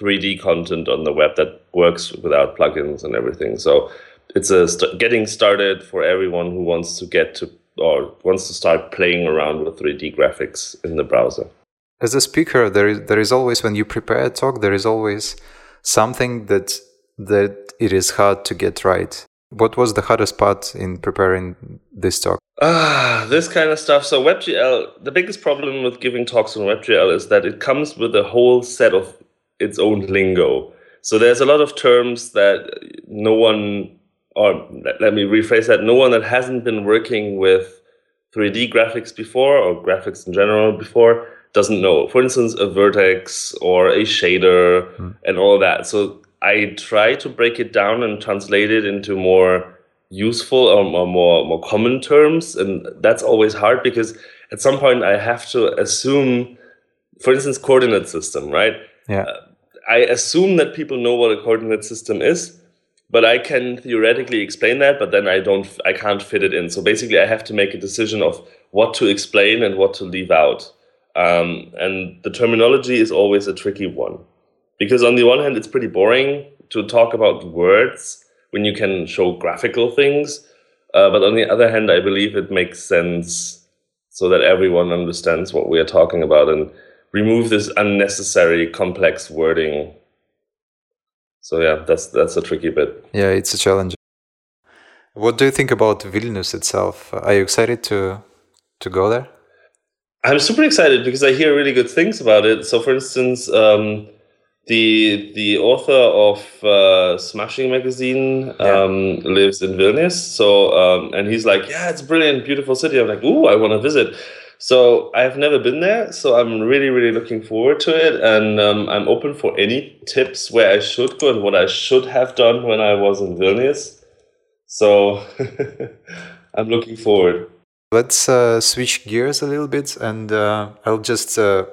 3D 0.00 0.40
content 0.40 0.88
on 0.88 1.04
the 1.04 1.12
web 1.12 1.36
that 1.36 1.60
works 1.74 2.12
without 2.12 2.56
plugins 2.56 3.04
and 3.04 3.14
everything. 3.14 3.58
So 3.58 3.90
it's 4.34 4.50
a 4.50 4.66
st- 4.66 4.98
getting 4.98 5.26
started 5.26 5.82
for 5.82 6.02
everyone 6.02 6.50
who 6.50 6.62
wants 6.62 6.98
to 6.98 7.06
get 7.06 7.34
to 7.36 7.50
or 7.78 8.14
wants 8.22 8.48
to 8.48 8.54
start 8.54 8.92
playing 8.92 9.26
around 9.26 9.64
with 9.64 9.78
3D 9.78 10.16
graphics 10.16 10.76
in 10.84 10.96
the 10.96 11.04
browser. 11.04 11.46
as 12.02 12.14
a 12.14 12.20
speaker 12.20 12.68
there 12.68 12.88
is 12.88 13.00
there 13.08 13.20
is 13.20 13.32
always 13.32 13.62
when 13.62 13.74
you 13.74 13.84
prepare 13.84 14.24
a 14.24 14.30
talk 14.30 14.60
there 14.60 14.74
is 14.74 14.84
always 14.84 15.36
something 15.82 16.46
that 16.46 16.78
that 17.18 17.72
it 17.78 17.92
is 17.92 18.10
hard 18.10 18.44
to 18.44 18.54
get 18.54 18.84
right 18.84 19.24
what 19.50 19.76
was 19.76 19.94
the 19.94 20.02
hardest 20.02 20.38
part 20.38 20.74
in 20.74 20.96
preparing 20.98 21.80
this 21.92 22.18
talk 22.20 22.38
Ah, 22.60 23.26
this 23.28 23.48
kind 23.48 23.70
of 23.70 23.78
stuff. 23.78 24.04
So 24.04 24.22
WebGL, 24.22 25.02
the 25.02 25.10
biggest 25.10 25.40
problem 25.40 25.82
with 25.82 25.98
giving 26.00 26.24
talks 26.24 26.56
on 26.56 26.62
WebGL 26.64 27.12
is 27.12 27.26
that 27.28 27.44
it 27.44 27.58
comes 27.58 27.96
with 27.96 28.14
a 28.14 28.22
whole 28.22 28.62
set 28.62 28.94
of 28.94 29.16
its 29.58 29.78
own 29.80 30.06
lingo. 30.06 30.72
So 31.00 31.18
there's 31.18 31.40
a 31.40 31.44
lot 31.46 31.60
of 31.60 31.74
terms 31.74 32.30
that 32.32 32.70
no 33.08 33.34
one, 33.34 33.98
or 34.36 34.68
let- 34.84 35.00
let 35.00 35.12
me 35.12 35.24
rephrase 35.24 35.66
that, 35.66 35.82
no 35.82 35.94
one 35.94 36.12
that 36.12 36.22
hasn't 36.22 36.62
been 36.62 36.84
working 36.84 37.36
with 37.36 37.80
3D 38.32 38.68
graphics 38.70 39.14
before 39.16 39.56
or 39.56 39.82
graphics 39.82 40.26
in 40.26 40.32
general 40.32 40.70
before 40.72 41.26
doesn't 41.52 41.80
know. 41.80 42.08
For 42.08 42.22
instance, 42.22 42.54
a 42.54 42.66
vertex 42.66 43.54
or 43.60 43.88
a 43.88 44.02
shader 44.02 44.86
hmm. 44.96 45.10
and 45.24 45.38
all 45.38 45.58
that. 45.58 45.86
So 45.86 46.22
I 46.40 46.74
try 46.76 47.14
to 47.16 47.28
break 47.28 47.60
it 47.60 47.72
down 47.72 48.02
and 48.02 48.20
translate 48.20 48.70
it 48.70 48.84
into 48.84 49.16
more 49.16 49.78
useful 50.10 50.58
or, 50.58 50.84
or 50.84 51.06
more 51.06 51.44
more 51.46 51.60
common 51.62 52.00
terms, 52.00 52.56
and 52.56 52.86
that's 53.00 53.22
always 53.22 53.54
hard 53.54 53.82
because 53.82 54.16
at 54.50 54.60
some 54.60 54.78
point 54.78 55.02
I 55.02 55.16
have 55.16 55.48
to 55.50 55.78
assume, 55.80 56.58
for 57.20 57.32
instance, 57.32 57.58
coordinate 57.58 58.08
system, 58.08 58.50
right? 58.50 58.76
yeah 59.08 59.22
uh, 59.22 59.40
I 59.88 59.98
assume 59.98 60.56
that 60.56 60.74
people 60.74 60.96
know 60.96 61.14
what 61.14 61.32
a 61.32 61.42
coordinate 61.42 61.84
system 61.84 62.22
is, 62.22 62.58
but 63.10 63.24
I 63.24 63.38
can 63.38 63.78
theoretically 63.78 64.40
explain 64.40 64.78
that, 64.78 64.98
but 64.98 65.10
then 65.10 65.28
I 65.28 65.40
don't, 65.40 65.68
I 65.84 65.92
can't 65.92 66.22
fit 66.22 66.42
it 66.42 66.54
in. 66.54 66.70
So 66.70 66.82
basically, 66.82 67.18
I 67.18 67.26
have 67.26 67.44
to 67.44 67.54
make 67.54 67.74
a 67.74 67.78
decision 67.78 68.22
of 68.22 68.46
what 68.70 68.94
to 68.94 69.06
explain 69.06 69.62
and 69.62 69.76
what 69.76 69.94
to 69.94 70.04
leave 70.04 70.30
out. 70.30 70.72
Um, 71.14 71.72
and 71.78 72.22
the 72.22 72.30
terminology 72.30 72.98
is 72.98 73.10
always 73.10 73.46
a 73.46 73.54
tricky 73.54 73.86
one 73.86 74.18
because 74.78 75.02
on 75.02 75.14
the 75.14 75.24
one 75.24 75.38
hand, 75.38 75.56
it's 75.56 75.68
pretty 75.68 75.86
boring 75.86 76.46
to 76.70 76.86
talk 76.86 77.14
about 77.14 77.44
words 77.52 78.24
when 78.50 78.64
you 78.64 78.72
can 78.74 79.06
show 79.06 79.36
graphical 79.36 79.90
things. 79.90 80.40
Uh, 80.94 81.10
but 81.10 81.22
on 81.22 81.34
the 81.34 81.48
other 81.48 81.70
hand, 81.70 81.90
I 81.90 82.00
believe 82.00 82.36
it 82.36 82.50
makes 82.50 82.82
sense 82.82 83.66
so 84.10 84.28
that 84.28 84.42
everyone 84.42 84.92
understands 84.92 85.52
what 85.54 85.68
we 85.68 85.78
are 85.78 85.84
talking 85.84 86.22
about 86.22 86.48
and 86.48 86.70
remove 87.12 87.50
this 87.50 87.70
unnecessary 87.76 88.68
complex 88.70 89.30
wording. 89.30 89.94
So 91.40 91.60
yeah, 91.60 91.84
that's 91.86 92.06
that's 92.08 92.36
a 92.36 92.42
tricky 92.42 92.70
bit. 92.70 93.04
Yeah, 93.12 93.30
it's 93.30 93.54
a 93.54 93.58
challenge. 93.58 93.94
What 95.14 95.38
do 95.38 95.44
you 95.44 95.50
think 95.50 95.70
about 95.70 96.00
Vilnius 96.00 96.54
itself? 96.54 97.12
Are 97.12 97.34
you 97.34 97.42
excited 97.42 97.82
to 97.84 98.22
to 98.80 98.90
go 98.90 99.08
there? 99.08 99.28
I'm 100.24 100.38
super 100.38 100.62
excited 100.62 101.04
because 101.04 101.22
I 101.22 101.32
hear 101.32 101.54
really 101.54 101.72
good 101.72 101.90
things 101.90 102.20
about 102.20 102.46
it. 102.46 102.64
So, 102.64 102.80
for 102.80 102.94
instance, 102.94 103.48
um, 103.50 104.08
the 104.66 105.32
the 105.34 105.58
author 105.58 105.92
of 105.92 106.64
uh, 106.64 107.18
Smashing 107.18 107.70
magazine 107.70 108.50
um, 108.60 109.16
yeah. 109.16 109.20
lives 109.24 109.60
in 109.62 109.72
Vilnius. 109.72 110.12
So, 110.12 110.72
um, 110.78 111.12
and 111.14 111.26
he's 111.28 111.44
like, 111.44 111.68
"Yeah, 111.68 111.90
it's 111.90 112.02
a 112.02 112.04
brilliant, 112.04 112.44
beautiful 112.44 112.76
city." 112.76 113.00
I'm 113.00 113.08
like, 113.08 113.24
"Ooh, 113.24 113.46
I 113.46 113.56
want 113.56 113.72
to 113.72 113.80
visit." 113.80 114.14
So 114.58 115.10
I've 115.12 115.36
never 115.36 115.58
been 115.58 115.80
there, 115.80 116.12
so 116.12 116.38
I'm 116.38 116.60
really, 116.60 116.88
really 116.88 117.10
looking 117.10 117.42
forward 117.42 117.80
to 117.80 117.90
it, 117.90 118.22
and 118.22 118.60
um, 118.60 118.88
I'm 118.88 119.08
open 119.08 119.34
for 119.34 119.58
any 119.58 119.98
tips 120.06 120.52
where 120.52 120.70
I 120.72 120.78
should 120.78 121.18
go 121.18 121.30
and 121.30 121.42
what 121.42 121.56
I 121.56 121.66
should 121.66 122.06
have 122.06 122.36
done 122.36 122.62
when 122.62 122.80
I 122.80 122.94
was 122.94 123.20
in 123.20 123.36
Vilnius. 123.36 124.04
So 124.66 125.26
I'm 126.54 126.68
looking 126.68 126.96
forward. 126.96 127.51
Let's 127.92 128.26
uh, 128.26 128.58
switch 128.62 129.04
gears 129.04 129.42
a 129.42 129.46
little 129.46 129.68
bit, 129.68 129.98
and 129.98 130.32
uh, 130.32 130.70
I'll 130.86 130.96
just 130.96 131.38
uh, 131.38 131.66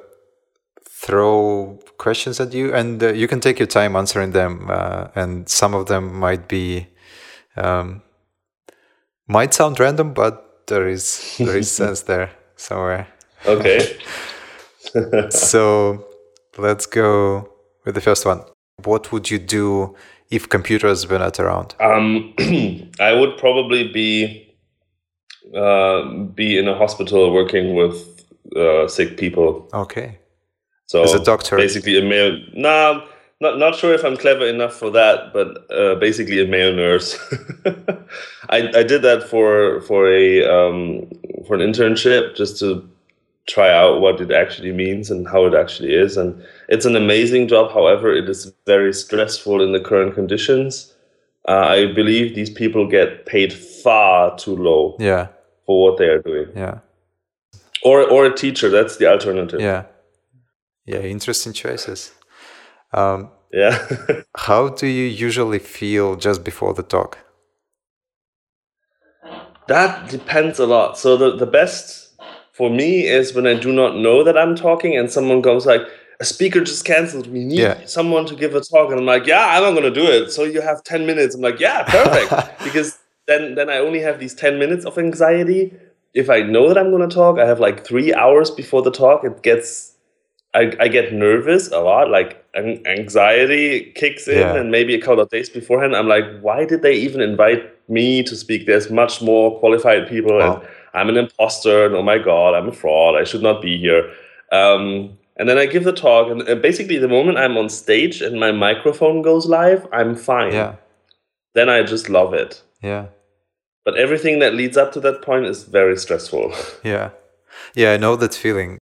throw 0.85 1.79
questions 1.97 2.41
at 2.41 2.53
you, 2.53 2.73
and 2.73 3.01
uh, 3.01 3.13
you 3.13 3.25
can 3.25 3.39
take 3.39 3.57
your 3.57 3.67
time 3.67 3.95
answering 3.95 4.31
them. 4.31 4.67
Uh, 4.69 5.07
and 5.15 5.47
some 5.47 5.73
of 5.73 5.85
them 5.85 6.19
might 6.19 6.49
be 6.49 6.87
um, 7.55 8.01
might 9.29 9.53
sound 9.53 9.79
random, 9.79 10.13
but 10.13 10.67
there 10.67 10.89
is 10.89 11.37
there 11.37 11.57
is 11.57 11.71
sense 11.79 12.01
there 12.01 12.31
somewhere. 12.57 13.07
Okay. 13.45 13.97
so 15.29 16.05
let's 16.57 16.85
go 16.85 17.49
with 17.85 17.95
the 17.95 18.01
first 18.01 18.25
one. 18.25 18.41
What 18.83 19.13
would 19.13 19.31
you 19.31 19.39
do 19.39 19.95
if 20.29 20.49
computers 20.49 21.07
were 21.07 21.19
not 21.19 21.39
around? 21.39 21.75
Um, 21.79 22.33
I 22.99 23.13
would 23.13 23.37
probably 23.37 23.87
be 23.87 24.48
uh, 25.55 26.03
be 26.35 26.57
in 26.57 26.67
a 26.67 26.75
hospital 26.75 27.33
working 27.33 27.75
with 27.75 28.25
uh, 28.55 28.87
sick 28.87 29.17
people. 29.17 29.67
Okay. 29.73 30.19
So 30.87 31.03
as 31.03 31.13
a 31.13 31.23
doctor, 31.23 31.55
basically 31.55 31.99
a 31.99 32.03
male. 32.03 32.39
Nah, 32.53 33.05
not 33.39 33.59
not 33.59 33.75
sure 33.75 33.93
if 33.93 34.03
I'm 34.03 34.17
clever 34.17 34.47
enough 34.47 34.73
for 34.73 34.89
that, 34.89 35.33
but 35.33 35.69
uh, 35.71 35.95
basically 35.95 36.41
a 36.41 36.47
male 36.47 36.73
nurse. 36.73 37.17
I 38.49 38.71
I 38.75 38.83
did 38.83 39.03
that 39.03 39.23
for 39.23 39.81
for 39.81 40.11
a 40.11 40.43
um, 40.45 41.07
for 41.45 41.55
an 41.55 41.61
internship 41.61 42.35
just 42.35 42.59
to 42.59 42.89
try 43.47 43.71
out 43.71 44.01
what 44.01 44.19
it 44.21 44.31
actually 44.31 44.71
means 44.71 45.09
and 45.09 45.27
how 45.27 45.45
it 45.45 45.53
actually 45.53 45.93
is, 45.93 46.17
and 46.17 46.43
it's 46.69 46.85
an 46.85 46.95
amazing 46.95 47.47
job. 47.47 47.71
However, 47.71 48.11
it 48.11 48.27
is 48.27 48.51
very 48.65 48.93
stressful 48.93 49.61
in 49.61 49.73
the 49.73 49.79
current 49.79 50.15
conditions. 50.15 50.93
Uh, 51.47 51.67
I 51.69 51.93
believe 51.93 52.35
these 52.35 52.49
people 52.49 52.87
get 52.87 53.25
paid 53.25 53.53
far 53.53 54.37
too 54.37 54.55
low. 54.55 54.95
Yeah. 54.99 55.27
For 55.69 55.83
what 55.83 55.99
they 55.99 56.05
are 56.05 56.19
doing. 56.19 56.47
Yeah. 56.55 56.79
Or 57.83 58.01
or 58.01 58.25
a 58.25 58.33
teacher. 58.33 58.69
That's 58.69 58.97
the 58.97 59.05
alternative. 59.05 59.61
Yeah. 59.61 59.83
Yeah. 60.87 61.01
Interesting 61.01 61.53
choices. 61.53 62.11
Um, 62.91 63.29
yeah. 63.53 63.77
how 64.35 64.69
do 64.69 64.87
you 64.87 65.05
usually 65.05 65.59
feel 65.59 66.15
just 66.15 66.43
before 66.43 66.73
the 66.73 66.81
talk? 66.81 67.19
That 69.67 70.09
depends 70.09 70.57
a 70.57 70.65
lot. 70.65 70.97
So 70.97 71.15
the, 71.15 71.35
the 71.35 71.45
best 71.45 72.19
for 72.51 72.71
me 72.71 73.05
is 73.05 73.35
when 73.35 73.45
I 73.45 73.53
do 73.53 73.71
not 73.71 73.95
know 73.95 74.23
that 74.23 74.35
I'm 74.35 74.55
talking 74.55 74.97
and 74.97 75.11
someone 75.11 75.41
goes 75.41 75.67
like, 75.67 75.87
a 76.19 76.25
speaker 76.25 76.61
just 76.61 76.83
canceled. 76.83 77.27
We 77.27 77.45
need 77.45 77.59
yeah. 77.59 77.85
someone 77.85 78.25
to 78.25 78.35
give 78.35 78.53
a 78.53 78.61
talk. 78.61 78.89
And 78.91 78.99
I'm 78.99 79.05
like, 79.05 79.25
yeah, 79.25 79.47
I'm 79.51 79.63
not 79.63 79.79
going 79.79 79.93
to 79.93 80.01
do 80.01 80.05
it. 80.05 80.31
So 80.31 80.43
you 80.43 80.61
have 80.61 80.83
10 80.83 81.05
minutes. 81.05 81.35
I'm 81.35 81.41
like, 81.41 81.59
yeah, 81.59 81.83
perfect. 81.83 82.59
because 82.63 82.98
then, 83.29 83.55
then 83.55 83.69
I 83.69 83.77
only 83.77 83.99
have 84.01 84.19
these 84.19 84.33
10 84.33 84.59
minutes 84.59 84.85
of 84.85 84.97
anxiety. 84.97 85.73
If 86.13 86.29
I 86.29 86.41
know 86.41 86.67
that 86.67 86.77
I'm 86.77 86.91
going 86.91 87.07
to 87.07 87.13
talk, 87.13 87.39
I 87.39 87.45
have 87.45 87.59
like 87.59 87.85
three 87.85 88.13
hours 88.13 88.49
before 88.51 88.81
the 88.81 88.91
talk. 88.91 89.23
It 89.23 89.43
gets 89.43 89.95
I, 90.55 90.75
I 90.79 90.87
get 90.87 91.13
nervous 91.13 91.71
a 91.71 91.79
lot, 91.79 92.09
like 92.09 92.43
an 92.55 92.85
anxiety 92.87 93.91
kicks 93.95 94.27
in, 94.27 94.39
yeah. 94.39 94.55
and 94.55 94.71
maybe 94.71 94.95
a 94.95 95.01
couple 95.01 95.19
of 95.19 95.29
days 95.29 95.47
beforehand, 95.47 95.95
I'm 95.95 96.07
like, 96.07 96.25
why 96.41 96.65
did 96.65 96.81
they 96.81 96.93
even 96.93 97.21
invite 97.21 97.71
me 97.87 98.23
to 98.23 98.35
speak? 98.35 98.65
There's 98.65 98.89
much 98.89 99.21
more 99.21 99.59
qualified 99.59 100.07
people, 100.07 100.37
wow. 100.37 100.55
and 100.55 100.67
I'm 100.95 101.09
an 101.09 101.17
imposter, 101.17 101.85
and 101.85 101.93
oh 101.93 102.01
my 102.01 102.17
god, 102.17 102.55
I'm 102.55 102.67
a 102.67 102.71
fraud. 102.71 103.15
I 103.15 103.25
should 103.25 103.43
not 103.43 103.61
be 103.61 103.77
here. 103.77 104.11
Um, 104.51 105.17
and 105.37 105.47
then 105.47 105.59
I 105.59 105.67
give 105.67 105.83
the 105.83 105.93
talk, 105.93 106.31
and, 106.31 106.41
and 106.41 106.61
basically, 106.63 106.97
the 106.97 107.07
moment 107.07 107.37
I'm 107.37 107.55
on 107.55 107.69
stage 107.69 108.21
and 108.21 108.39
my 108.39 108.51
microphone 108.51 109.21
goes 109.21 109.45
live, 109.45 109.87
I'm 109.93 110.15
fine. 110.15 110.53
Yeah. 110.53 110.75
Then 111.53 111.69
I 111.69 111.83
just 111.83 112.09
love 112.09 112.33
it. 112.33 112.63
Yeah. 112.81 113.07
But 113.89 113.97
everything 113.97 114.37
that 114.37 114.53
leads 114.53 114.77
up 114.77 114.91
to 114.91 114.99
that 114.99 115.23
point 115.23 115.47
is 115.47 115.63
very 115.63 115.97
stressful. 115.97 116.53
Yeah. 116.83 117.09
Yeah, 117.73 117.93
I 117.93 117.97
know 117.97 118.15
that 118.17 118.35
feeling. 118.35 118.77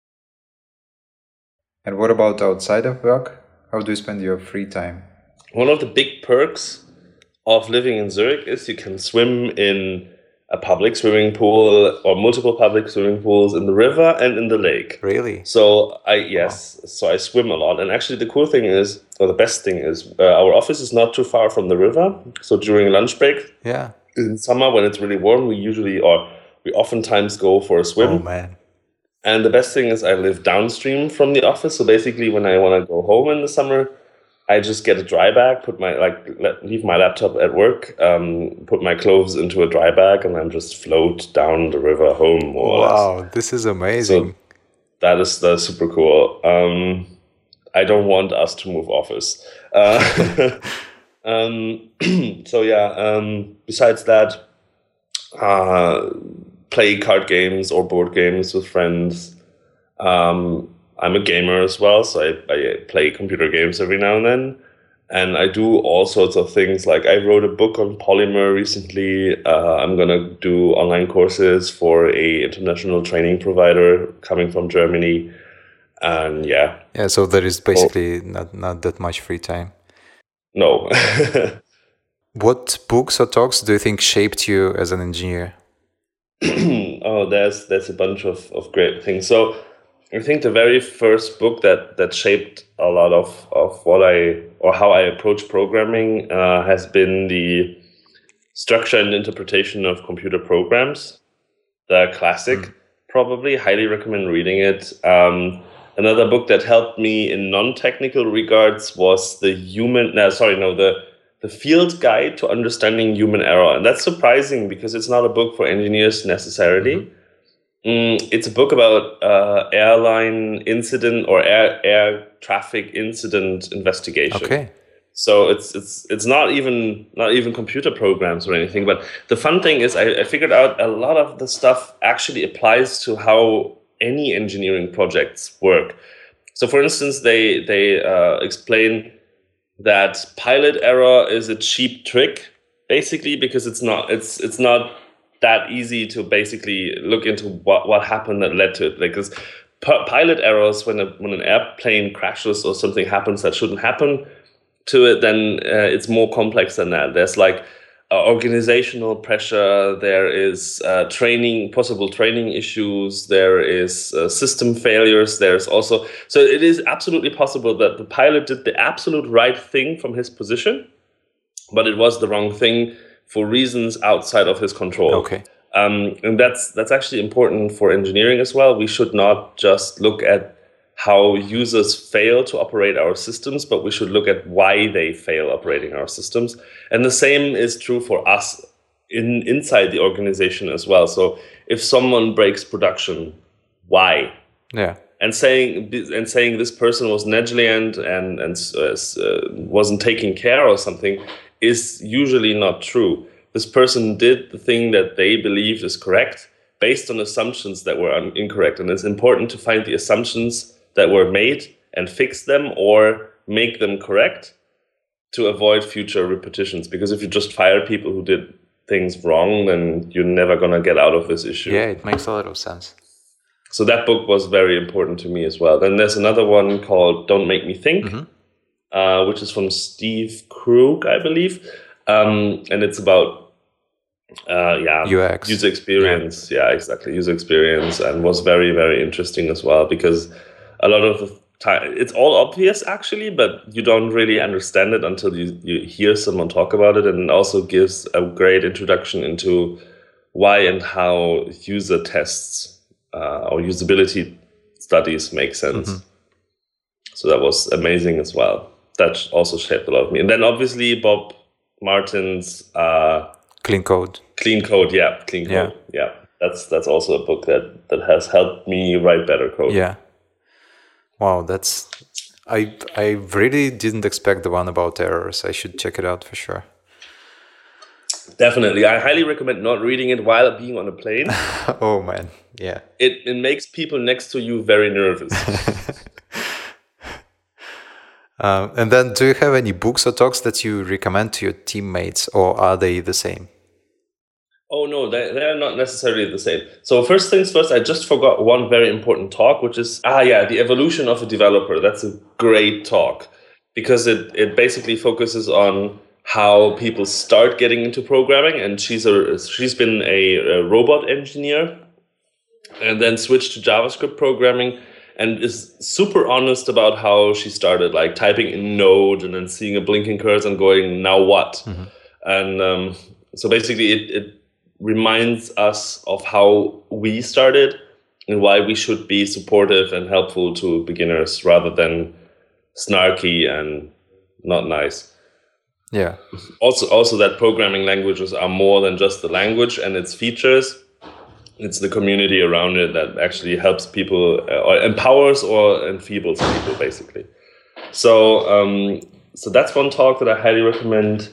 And 1.86 1.98
what 1.98 2.12
about 2.12 2.42
outside 2.42 2.86
of 2.86 3.02
work? 3.02 3.42
How 3.72 3.80
do 3.80 3.90
you 3.94 3.96
spend 3.96 4.22
your 4.22 4.38
free 4.38 4.66
time? 4.66 5.04
One 5.54 5.70
of 5.70 5.80
the 5.80 5.86
big 5.86 6.24
perks 6.24 6.84
of 7.46 7.70
living 7.70 7.98
in 7.98 8.10
Zurich 8.10 8.46
is 8.48 8.68
you 8.68 8.76
can 8.76 9.00
swim 9.00 9.52
in 9.52 10.10
a 10.50 10.58
public 10.58 10.98
swimming 10.98 11.34
pool 11.34 11.98
or 12.04 12.16
multiple 12.18 12.58
public 12.58 12.90
swimming 12.90 13.22
pools 13.22 13.54
in 13.54 13.66
the 13.66 13.74
river 13.74 14.18
and 14.20 14.38
in 14.38 14.50
the 14.50 14.58
lake. 14.58 15.00
Really? 15.02 15.46
So 15.46 16.02
I 16.06 16.16
yes, 16.16 16.80
wow. 16.84 16.88
so 16.88 17.12
I 17.14 17.18
swim 17.18 17.50
a 17.50 17.56
lot. 17.56 17.80
And 17.80 17.92
actually, 17.92 18.20
the 18.20 18.28
cool 18.28 18.46
thing 18.46 18.66
is, 18.66 19.02
or 19.22 19.28
the 19.28 19.40
best 19.46 19.64
thing 19.64 19.78
is, 19.78 20.14
uh, 20.20 20.24
our 20.24 20.54
office 20.54 20.82
is 20.82 20.92
not 20.92 21.14
too 21.14 21.24
far 21.24 21.50
from 21.50 21.70
the 21.70 21.78
river. 21.78 22.14
So 22.42 22.58
during 22.58 22.92
lunch 22.92 23.18
break, 23.18 23.38
yeah, 23.64 23.92
in 24.18 24.38
summer 24.38 24.70
when 24.72 24.84
it's 24.84 25.00
really 25.00 25.18
warm, 25.18 25.48
we 25.48 25.56
usually 25.56 26.00
or 26.00 26.30
we 26.64 26.72
oftentimes 26.74 27.38
go 27.38 27.62
for 27.62 27.80
a 27.80 27.86
swim. 27.86 28.10
Oh 28.10 28.20
man! 28.20 28.58
And 29.24 29.44
the 29.46 29.50
best 29.50 29.74
thing 29.74 29.88
is, 29.88 30.04
I 30.04 30.14
live 30.14 30.44
downstream 30.44 31.10
from 31.10 31.34
the 31.34 31.46
office. 31.46 31.78
So 31.78 31.86
basically, 31.86 32.30
when 32.30 32.46
I 32.46 32.58
want 32.58 32.82
to 32.82 32.88
go 32.88 33.02
home 33.02 33.30
in 33.30 33.42
the 33.42 33.48
summer, 33.48 33.90
I 34.50 34.62
just 34.62 34.86
get 34.86 34.98
a 34.98 35.04
dry 35.04 35.32
bag, 35.32 35.64
put 35.64 35.80
my 35.80 35.96
like 35.96 36.18
leave 36.64 36.84
my 36.84 36.98
laptop 36.98 37.36
at 37.38 37.54
work, 37.54 38.00
um, 38.00 38.52
put 38.66 38.82
my 38.82 38.96
clothes 38.96 39.36
into 39.36 39.64
a 39.64 39.70
dry 39.70 39.92
bag, 39.92 40.24
and 40.24 40.36
then 40.36 40.50
just 40.50 40.82
float 40.82 41.28
down 41.34 41.72
the 41.72 41.80
river 41.80 42.14
home. 42.14 42.54
wow, 42.54 43.30
this 43.34 43.52
is 43.52 43.66
amazing. 43.66 44.30
So 44.32 44.36
that 45.02 45.20
is 45.20 45.40
that's 45.40 45.64
super 45.64 45.90
cool. 45.90 46.40
Um, 46.46 47.06
I 47.76 47.84
don't 47.84 48.08
want 48.08 48.32
us 48.32 48.56
to 48.56 48.70
move 48.70 48.90
office. 48.90 49.46
Uh, 49.74 50.60
um, 51.28 51.90
so 52.46 52.62
yeah. 52.62 52.94
Um, 52.94 53.56
besides 53.68 54.06
that, 54.06 54.48
uh, 55.40 56.10
play 56.70 56.98
card 56.98 57.28
games 57.28 57.72
or 57.72 57.88
board 57.88 58.14
games 58.14 58.54
with 58.54 58.68
friends. 58.68 59.36
Um, 60.00 60.74
I'm 61.00 61.16
a 61.16 61.20
gamer 61.20 61.62
as 61.62 61.80
well, 61.80 62.04
so 62.04 62.22
I, 62.22 62.54
I 62.54 62.78
play 62.88 63.12
computer 63.12 63.50
games 63.50 63.80
every 63.80 63.98
now 63.98 64.18
and 64.18 64.26
then. 64.26 64.58
And 65.10 65.38
I 65.38 65.48
do 65.48 65.78
all 65.78 66.06
sorts 66.06 66.36
of 66.36 66.52
things. 66.52 66.86
Like 66.86 67.06
I 67.06 67.18
wrote 67.18 67.44
a 67.44 67.48
book 67.48 67.80
on 67.80 67.98
Polymer 67.98 68.54
recently. 68.54 69.42
Uh, 69.46 69.76
I'm 69.76 69.96
gonna 69.96 70.32
do 70.42 70.72
online 70.74 71.08
courses 71.08 71.70
for 71.70 72.10
a 72.10 72.44
international 72.44 73.04
training 73.04 73.40
provider 73.40 74.08
coming 74.22 74.52
from 74.52 74.68
Germany. 74.68 75.32
And 76.02 76.46
yeah. 76.46 76.80
Yeah. 76.94 77.08
So 77.08 77.26
there 77.26 77.46
is 77.46 77.62
basically 77.62 78.22
not 78.22 78.54
not 78.54 78.82
that 78.82 79.00
much 79.00 79.22
free 79.22 79.40
time. 79.40 79.72
No. 80.58 80.90
what 82.34 82.80
books 82.90 83.20
or 83.20 83.28
talks 83.28 83.62
do 83.62 83.74
you 83.74 83.80
think 83.80 84.02
shaped 84.02 84.48
you 84.48 84.74
as 84.74 84.92
an 84.92 85.02
engineer? 85.02 85.54
oh, 86.44 87.28
there's 87.30 87.68
there's 87.68 87.90
a 87.92 87.94
bunch 87.94 88.26
of, 88.26 88.52
of 88.54 88.72
great 88.72 89.04
things. 89.04 89.28
So 89.28 89.56
I 90.12 90.20
think 90.20 90.42
the 90.42 90.52
very 90.52 90.82
first 90.82 91.38
book 91.38 91.62
that 91.62 91.98
that 91.98 92.12
shaped 92.12 92.66
a 92.80 92.88
lot 92.88 93.14
of, 93.14 93.48
of 93.52 93.86
what 93.86 94.02
I 94.02 94.42
or 94.58 94.74
how 94.74 94.90
I 94.92 95.02
approach 95.02 95.48
programming 95.48 96.32
uh, 96.32 96.66
has 96.66 96.88
been 96.88 97.28
the 97.28 97.78
structure 98.56 98.98
and 98.98 99.14
interpretation 99.14 99.86
of 99.86 100.04
computer 100.06 100.40
programs. 100.40 101.20
The 101.88 102.12
classic, 102.16 102.60
mm. 102.60 102.74
probably 103.10 103.58
highly 103.58 103.86
recommend 103.86 104.30
reading 104.30 104.58
it. 104.58 104.92
Um, 105.06 105.64
another 105.98 106.28
book 106.28 106.48
that 106.48 106.64
helped 106.64 107.00
me 107.00 107.32
in 107.32 107.50
non-technical 107.50 108.26
regards 108.26 108.96
was 108.96 109.40
the 109.40 109.54
human. 109.54 110.16
No, 110.16 110.30
sorry, 110.30 110.58
no 110.58 110.76
the 110.76 110.94
the 111.42 111.50
field 111.50 112.00
guide 112.02 112.36
to 112.38 112.48
understanding 112.48 113.16
human 113.16 113.42
error 113.42 113.76
and 113.76 113.86
that's 113.86 114.04
surprising 114.04 114.68
because 114.68 114.96
it's 114.96 115.08
not 115.08 115.24
a 115.24 115.30
book 115.30 115.56
for 115.56 115.68
engineers 115.68 116.26
necessarily 116.26 116.96
mm-hmm. 116.96 117.14
Mm, 117.88 118.28
it's 118.34 118.48
a 118.48 118.52
book 118.52 118.74
about 118.74 119.22
uh, 119.24 119.70
airline 119.72 120.62
incident 120.66 121.26
or 121.30 121.42
air 121.42 121.80
air 121.86 122.28
traffic 122.42 122.92
incident 122.94 123.72
investigation. 123.72 124.44
Okay. 124.44 124.72
So 125.14 125.50
it's 125.50 125.74
it's 125.74 126.06
it's 126.10 126.26
not 126.26 126.52
even 126.52 127.08
not 127.16 127.32
even 127.32 127.54
computer 127.54 127.90
programs 127.90 128.46
or 128.46 128.54
anything. 128.54 128.86
But 128.86 129.06
the 129.30 129.38
fun 129.38 129.62
thing 129.62 129.80
is, 129.80 129.96
I, 129.96 130.22
I 130.22 130.24
figured 130.26 130.52
out 130.52 130.80
a 130.82 130.88
lot 130.88 131.18
of 131.18 131.40
the 131.40 131.48
stuff 131.48 131.94
actually 132.02 132.44
applies 132.44 133.00
to 133.04 133.16
how 133.16 133.77
any 134.02 134.34
engineering 134.34 134.92
projects 134.92 135.58
work. 135.62 135.96
So, 136.54 136.68
for 136.68 136.82
instance, 136.82 137.22
they 137.22 137.64
they 137.66 138.04
uh, 138.04 138.38
explain 138.38 139.12
that 139.80 140.26
pilot 140.38 140.78
error 140.82 141.28
is 141.30 141.50
a 141.50 141.56
cheap 141.56 142.06
trick, 142.06 142.50
basically 142.90 143.36
because 143.36 143.68
it's 143.68 143.82
not 143.82 144.10
it's 144.10 144.40
it's 144.40 144.60
not 144.60 144.92
that 145.42 145.70
easy 145.70 146.08
to 146.08 146.24
basically 146.24 146.96
look 147.02 147.26
into 147.26 147.48
what 147.48 147.88
what 147.88 148.04
happened 148.04 148.42
that 148.42 148.56
led 148.56 148.74
to 148.76 148.88
it. 148.88 149.00
Like, 149.00 149.12
because 149.12 149.34
pilot 149.82 150.40
errors 150.42 150.86
when 150.86 151.00
a, 151.00 151.06
when 151.20 151.34
an 151.34 151.44
airplane 151.44 152.14
crashes 152.14 152.66
or 152.66 152.74
something 152.74 153.06
happens 153.06 153.44
that 153.44 153.54
shouldn't 153.54 153.80
happen 153.80 154.26
to 154.88 155.06
it, 155.06 155.22
then 155.22 155.60
uh, 155.66 155.88
it's 155.94 156.10
more 156.10 156.32
complex 156.34 156.78
than 156.78 156.90
that. 156.90 157.14
There's 157.14 157.38
like 157.38 157.64
organizational 158.16 159.16
pressure. 159.16 159.98
There 160.00 160.28
is 160.28 160.82
uh, 160.86 161.06
training, 161.10 161.72
possible 161.72 162.10
training 162.10 162.54
issues. 162.54 163.28
There 163.28 163.60
is 163.62 164.14
uh, 164.14 164.30
system 164.30 164.76
failures. 164.76 165.40
There's 165.40 165.68
also 165.68 166.06
so 166.28 166.40
it 166.40 166.64
is 166.64 166.82
absolutely 166.88 167.30
possible 167.30 167.78
that 167.78 167.98
the 167.98 168.06
pilot 168.06 168.48
did 168.48 168.66
the 168.66 168.80
absolute 168.80 169.28
right 169.30 169.58
thing 169.58 169.98
from 169.98 170.14
his 170.14 170.30
position, 170.30 170.88
but 171.74 171.88
it 171.88 171.98
was 171.98 172.20
the 172.20 172.28
wrong 172.28 172.54
thing 172.54 172.96
for 173.26 173.46
reasons 173.46 174.02
outside 174.04 174.48
of 174.48 174.60
his 174.60 174.72
control. 174.72 175.14
Okay. 175.16 175.44
Um, 175.76 176.16
and 176.24 176.40
that's 176.40 176.72
that's 176.72 176.92
actually 176.92 177.20
important 177.20 177.74
for 177.74 177.92
engineering 177.92 178.40
as 178.40 178.54
well. 178.54 178.76
We 178.76 178.88
should 178.88 179.14
not 179.14 179.58
just 179.58 180.00
look 180.00 180.24
at 180.24 180.57
how 180.98 181.36
users 181.36 181.96
fail 181.96 182.44
to 182.44 182.60
operate 182.60 182.98
our 182.98 183.16
systems, 183.16 183.66
but 183.66 183.84
we 183.84 183.92
should 183.92 184.10
look 184.10 184.28
at 184.28 184.48
why 184.48 184.88
they 184.88 185.14
fail 185.14 185.52
operating 185.52 185.94
our 185.94 186.08
systems. 186.08 186.58
And 186.90 187.06
the 187.06 187.12
same 187.12 187.56
is 187.56 187.78
true 187.78 188.00
for 188.00 188.28
us 188.28 188.66
in 189.12 189.48
inside 189.48 189.92
the 189.92 190.00
organization 190.00 190.70
as 190.70 190.88
well. 190.88 191.08
So 191.08 191.38
if 191.68 191.82
someone 191.82 192.34
breaks 192.34 192.64
production, 192.64 193.34
why? 193.88 194.34
Yeah. 194.74 194.96
And 195.22 195.36
saying 195.36 195.94
and 195.94 196.28
saying 196.28 196.58
this 196.58 196.72
person 196.72 197.10
was 197.10 197.28
negligent 197.28 197.98
and 197.98 198.40
and 198.40 198.58
uh, 198.76 198.96
uh, 199.22 199.42
wasn't 199.52 200.02
taking 200.02 200.36
care 200.36 200.68
or 200.68 200.78
something 200.78 201.24
is 201.62 202.02
usually 202.04 202.56
not 202.56 202.82
true. 202.82 203.26
This 203.54 203.68
person 203.68 204.18
did 204.18 204.52
the 204.52 204.58
thing 204.58 204.92
that 204.92 205.16
they 205.16 205.38
believed 205.38 205.84
is 205.84 205.96
correct 205.96 206.50
based 206.80 207.10
on 207.10 207.20
assumptions 207.20 207.84
that 207.84 208.00
were 208.00 208.16
incorrect, 208.36 208.80
and 208.80 208.90
it's 208.90 209.04
important 209.04 209.50
to 209.52 209.58
find 209.58 209.86
the 209.86 209.96
assumptions 209.96 210.74
that 210.98 211.10
were 211.10 211.32
made 211.32 211.74
and 211.94 212.10
fix 212.10 212.44
them 212.44 212.74
or 212.76 213.30
make 213.48 213.80
them 213.80 213.98
correct 213.98 214.54
to 215.32 215.48
avoid 215.48 215.84
future 215.84 216.28
repetitions. 216.28 216.88
Because 216.88 217.12
if 217.12 217.22
you 217.22 217.28
just 217.28 217.54
fire 217.54 217.86
people 217.86 218.12
who 218.12 218.24
did 218.24 218.54
things 218.88 219.24
wrong, 219.24 219.66
then 219.68 220.10
you're 220.12 220.26
never 220.26 220.58
going 220.58 220.72
to 220.72 220.82
get 220.82 220.98
out 220.98 221.14
of 221.14 221.28
this 221.28 221.46
issue. 221.46 221.72
Yeah, 221.72 221.86
it 221.86 222.04
makes 222.04 222.26
a 222.28 222.32
lot 222.32 222.46
of 222.46 222.58
sense. 222.58 222.96
So 223.72 223.84
that 223.86 224.06
book 224.06 224.28
was 224.28 224.46
very 224.48 224.78
important 224.78 225.20
to 225.20 225.30
me 225.30 225.44
as 225.46 225.60
well. 225.60 225.80
Then 225.80 225.98
there's 225.98 226.18
another 226.18 226.46
one 226.46 226.84
called 226.84 227.28
Don't 227.28 227.48
Make 227.48 227.66
Me 227.66 227.74
Think, 227.74 228.06
mm-hmm. 228.06 228.98
uh, 228.98 229.26
which 229.26 229.42
is 229.42 229.52
from 229.52 229.70
Steve 229.70 230.44
Krug, 230.50 231.06
I 231.06 231.22
believe. 231.22 231.70
Um, 232.08 232.64
and 232.72 232.82
it's 232.84 232.98
about 232.98 233.54
uh, 234.50 234.78
yeah 234.78 235.04
UX 235.04 235.50
user 235.50 235.68
experience. 235.68 236.50
Yeah. 236.50 236.70
yeah, 236.70 236.74
exactly 236.74 237.14
user 237.14 237.34
experience, 237.34 238.00
and 238.00 238.24
was 238.24 238.40
very 238.42 238.72
very 238.72 239.04
interesting 239.04 239.50
as 239.50 239.64
well 239.64 239.86
because 239.86 240.30
a 240.82 240.88
lot 240.88 241.04
of 241.04 241.20
the 241.20 241.40
time 241.60 241.94
it's 241.98 242.14
all 242.14 242.36
obvious 242.36 242.86
actually 242.86 243.30
but 243.30 243.64
you 243.74 243.82
don't 243.82 244.12
really 244.12 244.40
understand 244.40 244.94
it 244.94 245.04
until 245.04 245.36
you, 245.36 245.60
you 245.64 245.88
hear 245.88 246.16
someone 246.16 246.48
talk 246.48 246.72
about 246.74 246.98
it 246.98 247.06
and 247.06 247.24
it 247.24 247.30
also 247.32 247.64
gives 247.64 248.08
a 248.14 248.22
great 248.22 248.64
introduction 248.64 249.24
into 249.24 249.80
why 250.34 250.60
and 250.60 250.84
how 250.84 251.46
user 251.62 252.02
tests 252.04 252.80
uh, 253.14 253.48
or 253.50 253.60
usability 253.60 254.38
studies 254.80 255.34
make 255.34 255.56
sense. 255.56 255.90
Mm-hmm. 255.90 256.04
so 257.16 257.28
that 257.28 257.42
was 257.42 257.68
amazing 257.72 258.20
as 258.20 258.36
well. 258.36 258.70
That 259.00 259.28
also 259.32 259.58
shaped 259.58 259.88
a 259.88 259.92
lot 259.92 260.06
of 260.06 260.12
me. 260.12 260.20
And 260.20 260.30
then 260.30 260.44
obviously 260.44 261.00
bob 261.00 261.34
martin's 261.82 262.72
uh, 262.76 263.34
clean 263.64 263.82
code. 263.82 264.20
Clean 264.36 264.62
code 264.62 264.94
yeah 264.94 265.24
clean 265.26 265.48
code 265.48 265.74
yeah. 265.92 266.02
yeah. 266.02 266.14
That's 266.40 266.68
that's 266.68 266.88
also 266.88 267.24
a 267.24 267.26
book 267.26 267.48
that 267.48 267.90
that 267.90 268.02
has 268.08 268.28
helped 268.28 268.68
me 268.68 268.96
write 268.96 269.26
better 269.26 269.50
code. 269.50 269.74
Yeah 269.74 269.96
Wow, 271.20 271.42
that's 271.42 271.90
I 272.48 272.76
I 272.96 273.12
really 273.34 273.70
didn't 273.72 274.06
expect 274.06 274.44
the 274.44 274.50
one 274.50 274.68
about 274.68 275.00
errors. 275.00 275.44
I 275.44 275.52
should 275.52 275.78
check 275.78 276.00
it 276.00 276.06
out 276.06 276.24
for 276.24 276.36
sure. 276.36 276.64
Definitely. 278.38 278.86
I 278.86 279.00
highly 279.00 279.24
recommend 279.24 279.64
not 279.64 279.82
reading 279.82 280.10
it 280.10 280.24
while 280.24 280.58
being 280.58 280.78
on 280.78 280.88
a 280.88 280.92
plane. 280.92 281.28
oh 281.82 282.02
man. 282.04 282.30
Yeah. 282.60 282.80
It 283.00 283.22
it 283.26 283.36
makes 283.36 283.66
people 283.66 284.00
next 284.00 284.32
to 284.32 284.40
you 284.40 284.64
very 284.64 284.90
nervous. 284.90 285.34
um, 288.40 288.72
and 288.78 288.92
then 288.92 289.14
do 289.14 289.26
you 289.26 289.34
have 289.36 289.54
any 289.54 289.72
books 289.72 290.06
or 290.06 290.12
talks 290.12 290.42
that 290.42 290.64
you 290.64 290.84
recommend 290.84 291.34
to 291.34 291.46
your 291.46 291.54
teammates 291.54 292.28
or 292.30 292.60
are 292.60 292.78
they 292.78 293.00
the 293.00 293.14
same? 293.14 293.48
Oh 294.70 294.86
no, 294.86 295.10
they 295.10 295.32
they're 295.32 295.58
not 295.58 295.78
necessarily 295.78 296.30
the 296.30 296.40
same. 296.40 296.62
So 296.84 297.04
first 297.04 297.30
things 297.30 297.52
first, 297.52 297.72
I 297.72 297.80
just 297.80 298.06
forgot 298.06 298.44
one 298.44 298.70
very 298.70 298.90
important 298.90 299.32
talk, 299.32 299.62
which 299.62 299.78
is 299.78 300.02
ah 300.04 300.22
yeah, 300.22 300.46
the 300.46 300.60
evolution 300.60 301.08
of 301.08 301.22
a 301.22 301.26
developer. 301.26 301.80
That's 301.80 302.04
a 302.04 302.18
great 302.38 302.84
talk 302.86 303.30
because 303.76 304.08
it 304.08 304.36
it 304.36 304.56
basically 304.56 304.98
focuses 304.98 305.48
on 305.48 306.00
how 306.24 306.76
people 306.78 307.06
start 307.06 307.58
getting 307.58 307.84
into 307.86 308.02
programming. 308.02 308.60
And 308.60 308.82
she's 308.82 309.06
a 309.06 309.40
she's 309.40 309.74
been 309.74 310.02
a, 310.02 310.36
a 310.36 310.64
robot 310.64 311.10
engineer 311.10 311.80
and 312.82 313.02
then 313.02 313.18
switched 313.18 313.54
to 313.54 313.62
JavaScript 313.62 314.18
programming 314.18 314.80
and 315.18 315.44
is 315.44 315.74
super 315.80 316.28
honest 316.28 316.70
about 316.70 317.00
how 317.00 317.34
she 317.34 317.50
started, 317.50 317.94
like 317.94 318.16
typing 318.16 318.48
in 318.48 318.78
Node 318.78 319.24
and 319.24 319.34
then 319.34 319.48
seeing 319.48 319.76
a 319.76 319.82
blinking 319.82 320.20
cursor 320.20 320.50
and 320.50 320.58
going, 320.58 321.02
now 321.02 321.20
what? 321.20 321.64
Mm-hmm. 321.66 321.84
And 322.26 322.62
um, 322.62 322.96
so 323.36 323.50
basically, 323.50 323.92
it, 323.94 324.12
it 324.12 324.37
reminds 324.80 325.52
us 325.58 326.04
of 326.06 326.24
how 326.24 326.82
we 326.90 327.22
started 327.22 327.76
and 328.28 328.42
why 328.42 328.60
we 328.60 328.76
should 328.76 329.08
be 329.08 329.26
supportive 329.26 329.94
and 329.94 330.10
helpful 330.10 330.54
to 330.56 330.84
beginners 330.86 331.46
rather 331.46 331.70
than 331.70 332.14
snarky 332.76 333.50
and 333.50 333.92
not 334.44 334.68
nice. 334.68 335.14
Yeah. 335.92 336.18
Also, 336.60 336.88
also 336.90 337.18
that 337.18 337.38
programming 337.38 337.86
languages 337.86 338.34
are 338.34 338.50
more 338.50 338.82
than 338.82 338.98
just 338.98 339.22
the 339.22 339.30
language 339.30 339.78
and 339.78 339.96
its 339.96 340.14
features. 340.14 340.76
It's 341.60 341.80
the 341.80 341.90
community 341.90 342.42
around 342.42 342.78
it 342.78 342.94
that 342.94 343.18
actually 343.18 343.58
helps 343.58 343.86
people 343.86 344.42
uh, 344.50 344.60
or 344.60 344.78
empowers 344.78 345.44
or 345.44 345.80
enfeebles 345.80 346.38
people, 346.38 346.78
basically. 346.78 347.26
So, 347.92 348.48
um, 348.50 349.02
so 349.34 349.50
that's 349.50 349.74
one 349.74 349.90
talk 349.90 350.20
that 350.20 350.30
I 350.30 350.40
highly 350.40 350.62
recommend. 350.62 351.30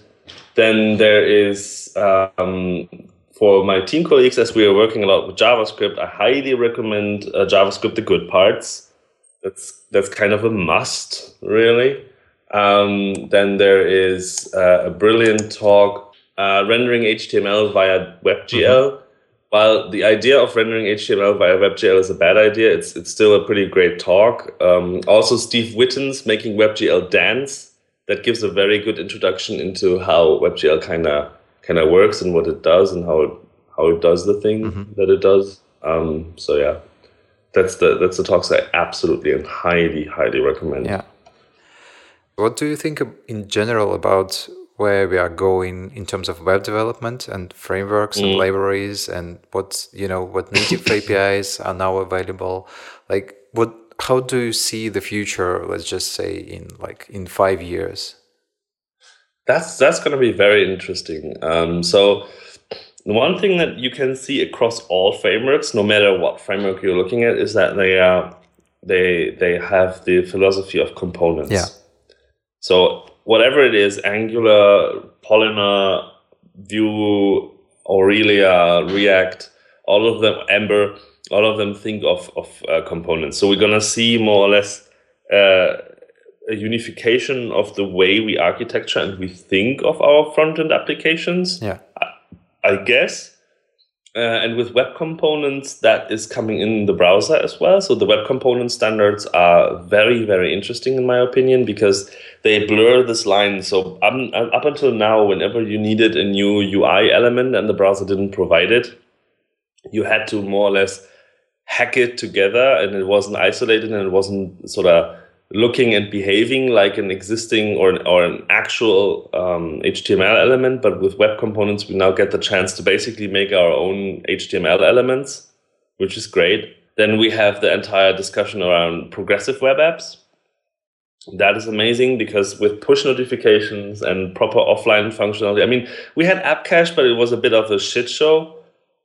Then 0.55 0.97
there 0.97 1.27
is 1.27 1.95
um, 1.97 2.89
for 3.35 3.65
my 3.65 3.81
team 3.81 4.05
colleagues, 4.05 4.39
as 4.39 4.55
we 4.55 4.65
are 4.65 4.75
working 4.75 5.03
a 5.03 5.07
lot 5.07 5.27
with 5.27 5.37
JavaScript, 5.37 5.99
I 5.99 6.07
highly 6.07 6.55
recommend 6.55 7.25
uh, 7.35 7.47
JavaScript: 7.47 7.97
The 7.97 8.03
Good 8.03 8.29
Parts. 8.29 8.91
That's 9.43 9.83
that's 9.91 10.09
kind 10.09 10.33
of 10.33 10.45
a 10.45 10.51
must, 10.51 11.35
really. 11.43 12.03
Um, 12.53 13.29
then 13.31 13.57
there 13.57 13.87
is 13.87 14.53
uh, 14.55 14.85
a 14.87 14.91
brilliant 14.91 15.51
talk 15.53 16.15
uh, 16.39 16.65
rendering 16.69 17.03
HTML 17.03 17.73
via 17.73 18.15
WebGL. 18.25 18.93
Mm-hmm. 18.93 19.01
While 19.51 19.91
the 19.91 20.05
idea 20.05 20.41
of 20.41 20.55
rendering 20.57 20.87
HTML 20.87 21.39
via 21.39 21.57
WebGL 21.57 21.99
is 21.99 22.11
a 22.11 22.15
bad 22.15 22.37
idea, 22.37 22.73
it's 22.73 22.95
it's 22.95 23.11
still 23.11 23.35
a 23.35 23.45
pretty 23.45 23.67
great 23.67 23.99
talk. 23.99 24.55
Um, 24.63 25.01
also, 25.09 25.37
Steve 25.37 25.75
Wittens' 25.75 26.25
making 26.25 26.57
WebGL 26.57 27.11
dance. 27.11 27.73
That 28.07 28.23
gives 28.23 28.43
a 28.43 28.51
very 28.51 28.79
good 28.79 28.99
introduction 28.99 29.59
into 29.59 29.99
how 29.99 30.39
WebGL 30.39 30.83
kind 30.83 31.07
of 31.07 31.33
kind 31.67 31.79
of 31.79 31.91
works 31.91 32.23
and 32.23 32.35
what 32.35 32.47
it 32.47 32.63
does 32.63 32.93
and 32.93 33.05
how 33.05 33.21
it 33.23 33.31
how 33.77 33.89
it 33.89 34.01
does 34.01 34.27
the 34.27 34.41
thing 34.41 34.63
mm-hmm. 34.63 34.93
that 34.97 35.11
it 35.11 35.21
does. 35.21 35.61
Um, 35.83 36.33
so 36.37 36.57
yeah, 36.57 36.79
that's 37.53 37.77
the 37.77 37.99
that's 37.99 38.17
the 38.17 38.25
talks 38.25 38.51
I 38.53 38.61
absolutely 38.73 39.33
and 39.33 39.47
highly 39.47 40.05
highly 40.05 40.41
recommend. 40.41 40.87
Yeah. 40.87 41.03
What 42.37 42.57
do 42.57 42.67
you 42.67 42.77
think 42.77 43.01
in 43.29 43.49
general 43.49 43.95
about 43.95 44.49
where 44.77 45.09
we 45.09 45.17
are 45.19 45.29
going 45.29 45.93
in 45.95 46.05
terms 46.05 46.29
of 46.29 46.43
web 46.43 46.65
development 46.65 47.29
and 47.29 47.53
frameworks 47.53 48.17
and 48.17 48.27
mm. 48.27 48.37
libraries 48.37 49.09
and 49.09 49.39
what 49.53 49.87
you 49.93 50.09
know 50.09 50.23
what 50.23 50.51
native 50.53 50.87
APIs 50.91 51.61
are 51.61 51.75
now 51.75 51.99
available? 51.99 52.69
Like 53.09 53.37
what 53.53 53.73
how 54.01 54.21
do 54.21 54.39
you 54.39 54.53
see 54.53 54.89
the 54.89 55.01
future 55.01 55.65
let's 55.67 55.85
just 55.85 56.13
say 56.13 56.37
in 56.37 56.69
like 56.81 57.07
in 57.09 57.29
5 57.29 57.63
years 57.63 58.17
that's 59.47 59.79
that's 59.79 59.99
going 59.99 60.13
to 60.13 60.19
be 60.19 60.33
very 60.33 60.73
interesting. 60.73 61.37
Um, 61.43 61.83
so 61.83 62.27
one 63.05 63.39
thing 63.39 63.59
that 63.59 63.77
you 63.79 63.91
can 63.91 64.17
see 64.17 64.41
across 64.41 64.81
all 64.87 65.13
frameworks, 65.19 65.75
no 65.75 65.83
matter 65.83 66.19
what 66.19 66.41
framework 66.41 66.83
you're 66.83 66.97
looking 66.97 67.23
at, 67.25 67.37
is 67.37 67.53
that 67.55 67.77
they 67.77 67.99
are 67.99 68.35
they 68.83 69.37
they 69.39 69.59
have 69.59 70.05
the 70.05 70.25
philosophy 70.25 70.81
of 70.81 70.95
components. 70.95 71.53
Yeah. 71.53 71.67
So 72.61 73.07
whatever 73.25 73.65
it 73.65 73.75
is, 73.75 74.01
Angular, 74.05 75.03
Polymer, 75.23 76.11
Vue, 76.57 77.51
Aurelia, 77.87 78.85
React, 78.87 79.51
all 79.87 80.13
of 80.13 80.23
them, 80.23 80.37
Ember, 80.49 80.97
all 81.31 81.45
of 81.45 81.59
them 81.59 81.75
think 81.75 82.03
of 82.05 82.31
of 82.37 82.63
uh, 82.69 82.81
components. 82.89 83.37
So 83.37 83.49
we're 83.49 83.61
gonna 83.61 83.81
see 83.83 84.17
more 84.17 84.47
or 84.47 84.49
less 84.49 84.89
uh, 85.31 85.77
a 86.51 86.55
unification 86.55 87.51
of 87.53 87.75
the 87.75 87.85
way 87.85 88.21
we 88.21 88.37
architecture 88.39 88.99
and 88.99 89.19
we 89.19 89.29
think 89.29 89.83
of 89.83 90.01
our 90.01 90.33
front 90.33 90.59
end 90.59 90.73
applications. 90.73 91.61
Yeah. 91.61 91.79
I, 92.01 92.07
I 92.65 92.77
guess. 92.83 93.31
Uh, 94.17 94.21
and 94.21 94.57
with 94.57 94.75
web 94.75 94.95
components, 94.97 95.81
that 95.81 96.09
is 96.09 96.25
coming 96.25 96.61
in 96.61 96.87
the 96.87 96.93
browser 96.93 97.35
as 97.35 97.59
well. 97.59 97.81
So 97.81 97.97
the 97.97 98.07
web 98.07 98.25
component 98.27 98.71
standards 98.71 99.27
are 99.27 99.83
very, 99.85 100.25
very 100.25 100.55
interesting 100.55 100.95
in 100.95 101.05
my 101.05 101.19
opinion 101.19 101.65
because 101.65 102.09
they 102.45 102.65
blur 102.65 103.03
this 103.03 103.27
line. 103.27 103.63
So 103.63 103.99
um, 104.03 104.31
up 104.35 104.65
until 104.65 104.93
now, 104.93 105.25
whenever 105.25 105.61
you 105.61 105.79
needed 105.79 106.17
a 106.17 106.23
new 106.23 106.61
UI 106.61 107.11
element 107.11 107.57
and 107.57 107.69
the 107.69 107.75
browser 107.75 108.05
didn't 108.05 108.31
provide 108.31 108.71
it, 108.71 108.97
you 109.91 110.05
had 110.05 110.29
to 110.29 110.43
more 110.43 110.69
or 110.69 110.71
less 110.71 111.05
hack 111.65 111.97
it 111.97 112.17
together, 112.17 112.77
and 112.77 112.95
it 112.95 113.07
wasn't 113.07 113.37
isolated 113.37 113.93
and 113.93 114.07
it 114.07 114.11
wasn't 114.11 114.71
sort 114.71 114.87
of 114.87 115.17
looking 115.51 115.95
and 115.95 116.11
behaving 116.11 116.71
like 116.71 116.99
an 116.99 117.11
existing 117.11 117.77
or 117.77 117.91
an, 117.91 118.07
or 118.07 118.25
an 118.25 118.45
actual 118.51 119.31
um, 119.35 119.81
HTML 119.85 120.41
element, 120.41 120.83
but 120.83 121.01
with 121.01 121.19
web 121.19 121.39
components, 121.39 121.89
we 121.89 121.95
now 121.95 122.11
get 122.11 122.31
the 122.31 122.39
chance 122.39 122.73
to 122.75 122.83
basically 122.83 123.29
make 123.29 123.53
our 123.53 123.71
own 123.71 124.23
HTML 124.29 124.83
elements, 124.83 125.47
which 125.99 126.17
is 126.17 126.27
great. 126.27 126.77
Then 126.97 127.19
we 127.19 127.31
have 127.31 127.61
the 127.61 127.73
entire 127.73 128.17
discussion 128.17 128.63
around 128.63 129.11
progressive 129.11 129.61
web 129.61 129.77
apps. 129.77 130.17
That 131.37 131.57
is 131.57 131.67
amazing 131.67 132.19
because 132.19 132.59
with 132.61 132.81
push 132.81 133.05
notifications 133.05 134.03
and 134.03 134.35
proper 134.35 134.59
offline 134.59 135.15
functionality, 135.15 135.63
I 135.63 135.67
mean, 135.67 135.89
we 136.17 136.25
had 136.25 136.39
app 136.39 136.65
cache, 136.65 136.91
but 136.91 137.07
it 137.07 137.15
was 137.15 137.33
a 137.33 137.37
bit 137.37 137.55
of 137.55 137.71
a 137.71 137.79
shit 137.79 138.11
show. 138.11 138.57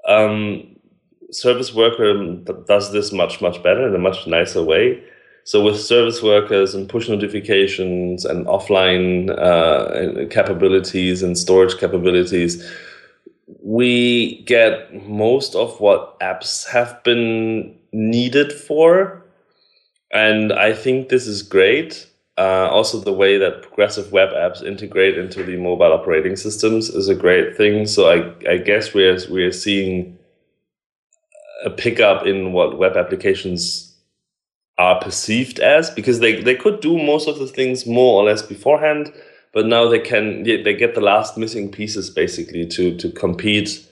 Um, 0.08 0.76
service 1.32 1.74
worker 1.74 2.36
does 2.68 2.92
this 2.92 3.12
much, 3.12 3.40
much 3.42 3.62
better 3.62 3.88
in 3.88 3.96
a 3.96 4.00
much 4.00 4.26
nicer 4.28 4.64
way 4.64 5.02
so 5.50 5.64
with 5.64 5.82
service 5.82 6.22
workers 6.22 6.76
and 6.76 6.88
push 6.88 7.10
notifications 7.10 8.24
and 8.24 8.46
offline 8.46 9.32
uh, 9.36 10.28
capabilities 10.30 11.24
and 11.24 11.36
storage 11.36 11.80
capabilities, 11.80 12.64
we 13.64 14.44
get 14.44 14.94
most 15.08 15.56
of 15.56 15.80
what 15.80 16.20
apps 16.20 16.68
have 16.68 17.04
been 17.04 17.76
needed 17.92 18.54
for. 18.54 19.26
And 20.12 20.54
I 20.54 20.72
think 20.72 21.10
this 21.10 21.26
is 21.26 21.42
great. 21.42 22.06
Uh, 22.38 22.70
also, 22.70 23.00
the 23.00 23.12
way 23.12 23.40
that 23.40 23.64
progressive 23.64 24.12
web 24.12 24.30
apps 24.30 24.62
integrate 24.62 25.18
into 25.18 25.44
the 25.44 25.58
mobile 25.58 25.92
operating 25.92 26.36
systems 26.36 26.90
is 26.90 27.10
a 27.10 27.16
great 27.16 27.58
thing. 27.58 27.88
So 27.88 28.08
I, 28.08 28.52
I 28.52 28.58
guess 28.58 28.94
we're 28.94 29.18
we're 29.32 29.52
seeing 29.52 30.16
a 31.66 31.72
pickup 31.72 32.28
in 32.28 32.54
what 32.54 32.78
web 32.78 32.96
applications 32.96 33.89
are 34.80 35.00
perceived 35.00 35.60
as 35.60 35.92
because 35.92 36.20
they, 36.20 36.42
they 36.42 36.56
could 36.56 36.80
do 36.80 36.98
most 36.98 37.28
of 37.28 37.38
the 37.38 37.46
things 37.48 37.86
more 37.86 38.20
or 38.20 38.26
less 38.26 38.42
beforehand 38.42 39.14
but 39.54 39.66
now 39.66 39.88
they 39.88 40.00
can 40.00 40.44
they 40.44 40.74
get 40.74 40.96
the 40.96 41.02
last 41.02 41.38
missing 41.38 41.72
pieces 41.72 42.10
basically 42.10 42.66
to 42.68 42.96
to 42.98 43.12
compete. 43.12 43.86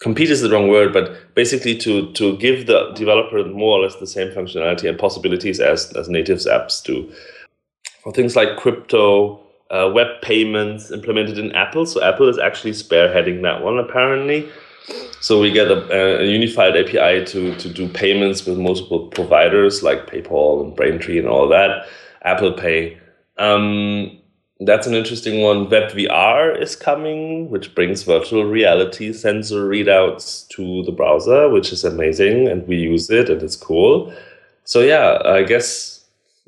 Compete 0.00 0.30
is 0.30 0.40
the 0.40 0.50
wrong 0.50 0.68
word 0.68 0.92
but 0.92 1.34
basically 1.34 1.76
to 1.78 2.12
to 2.12 2.36
give 2.38 2.66
the 2.66 2.92
developer 2.92 3.44
more 3.44 3.78
or 3.78 3.82
less 3.82 3.96
the 3.96 4.06
same 4.06 4.28
functionality 4.30 4.88
and 4.88 4.98
possibilities 4.98 5.60
as 5.60 5.92
as 5.92 6.08
natives 6.08 6.46
apps 6.46 6.82
do. 6.82 7.12
For 8.02 8.12
things 8.12 8.36
like 8.36 8.56
crypto 8.56 9.40
uh, 9.70 9.90
web 9.92 10.20
payments 10.22 10.90
implemented 10.90 11.38
in 11.38 11.50
apple 11.52 11.86
so 11.86 12.02
apple 12.02 12.28
is 12.28 12.38
actually 12.38 12.72
spearheading 12.72 13.42
that 13.42 13.62
one 13.62 13.78
apparently 13.78 14.46
so 15.20 15.40
we 15.40 15.50
get 15.50 15.70
a, 15.70 16.20
a, 16.20 16.24
unified 16.24 16.76
API 16.76 17.24
to, 17.26 17.54
to 17.56 17.68
do 17.68 17.88
payments 17.88 18.44
with 18.44 18.58
multiple 18.58 19.06
providers 19.08 19.82
like 19.82 20.06
PayPal 20.06 20.64
and 20.64 20.74
Braintree 20.74 21.18
and 21.18 21.28
all 21.28 21.48
that, 21.48 21.86
Apple 22.22 22.52
Pay. 22.52 22.98
Um, 23.38 24.18
that's 24.60 24.86
an 24.86 24.94
interesting 24.94 25.42
one. 25.42 25.66
WebVR 25.66 26.60
is 26.60 26.76
coming, 26.76 27.50
which 27.50 27.74
brings 27.74 28.02
virtual 28.02 28.44
reality 28.44 29.12
sensor 29.12 29.68
readouts 29.68 30.48
to 30.48 30.82
the 30.84 30.92
browser, 30.92 31.48
which 31.48 31.72
is 31.72 31.84
amazing, 31.84 32.48
and 32.48 32.66
we 32.68 32.76
use 32.76 33.10
it, 33.10 33.28
and 33.28 33.42
it's 33.42 33.56
cool. 33.56 34.12
So 34.64 34.80
yeah, 34.80 35.20
I 35.24 35.42
guess 35.42 36.04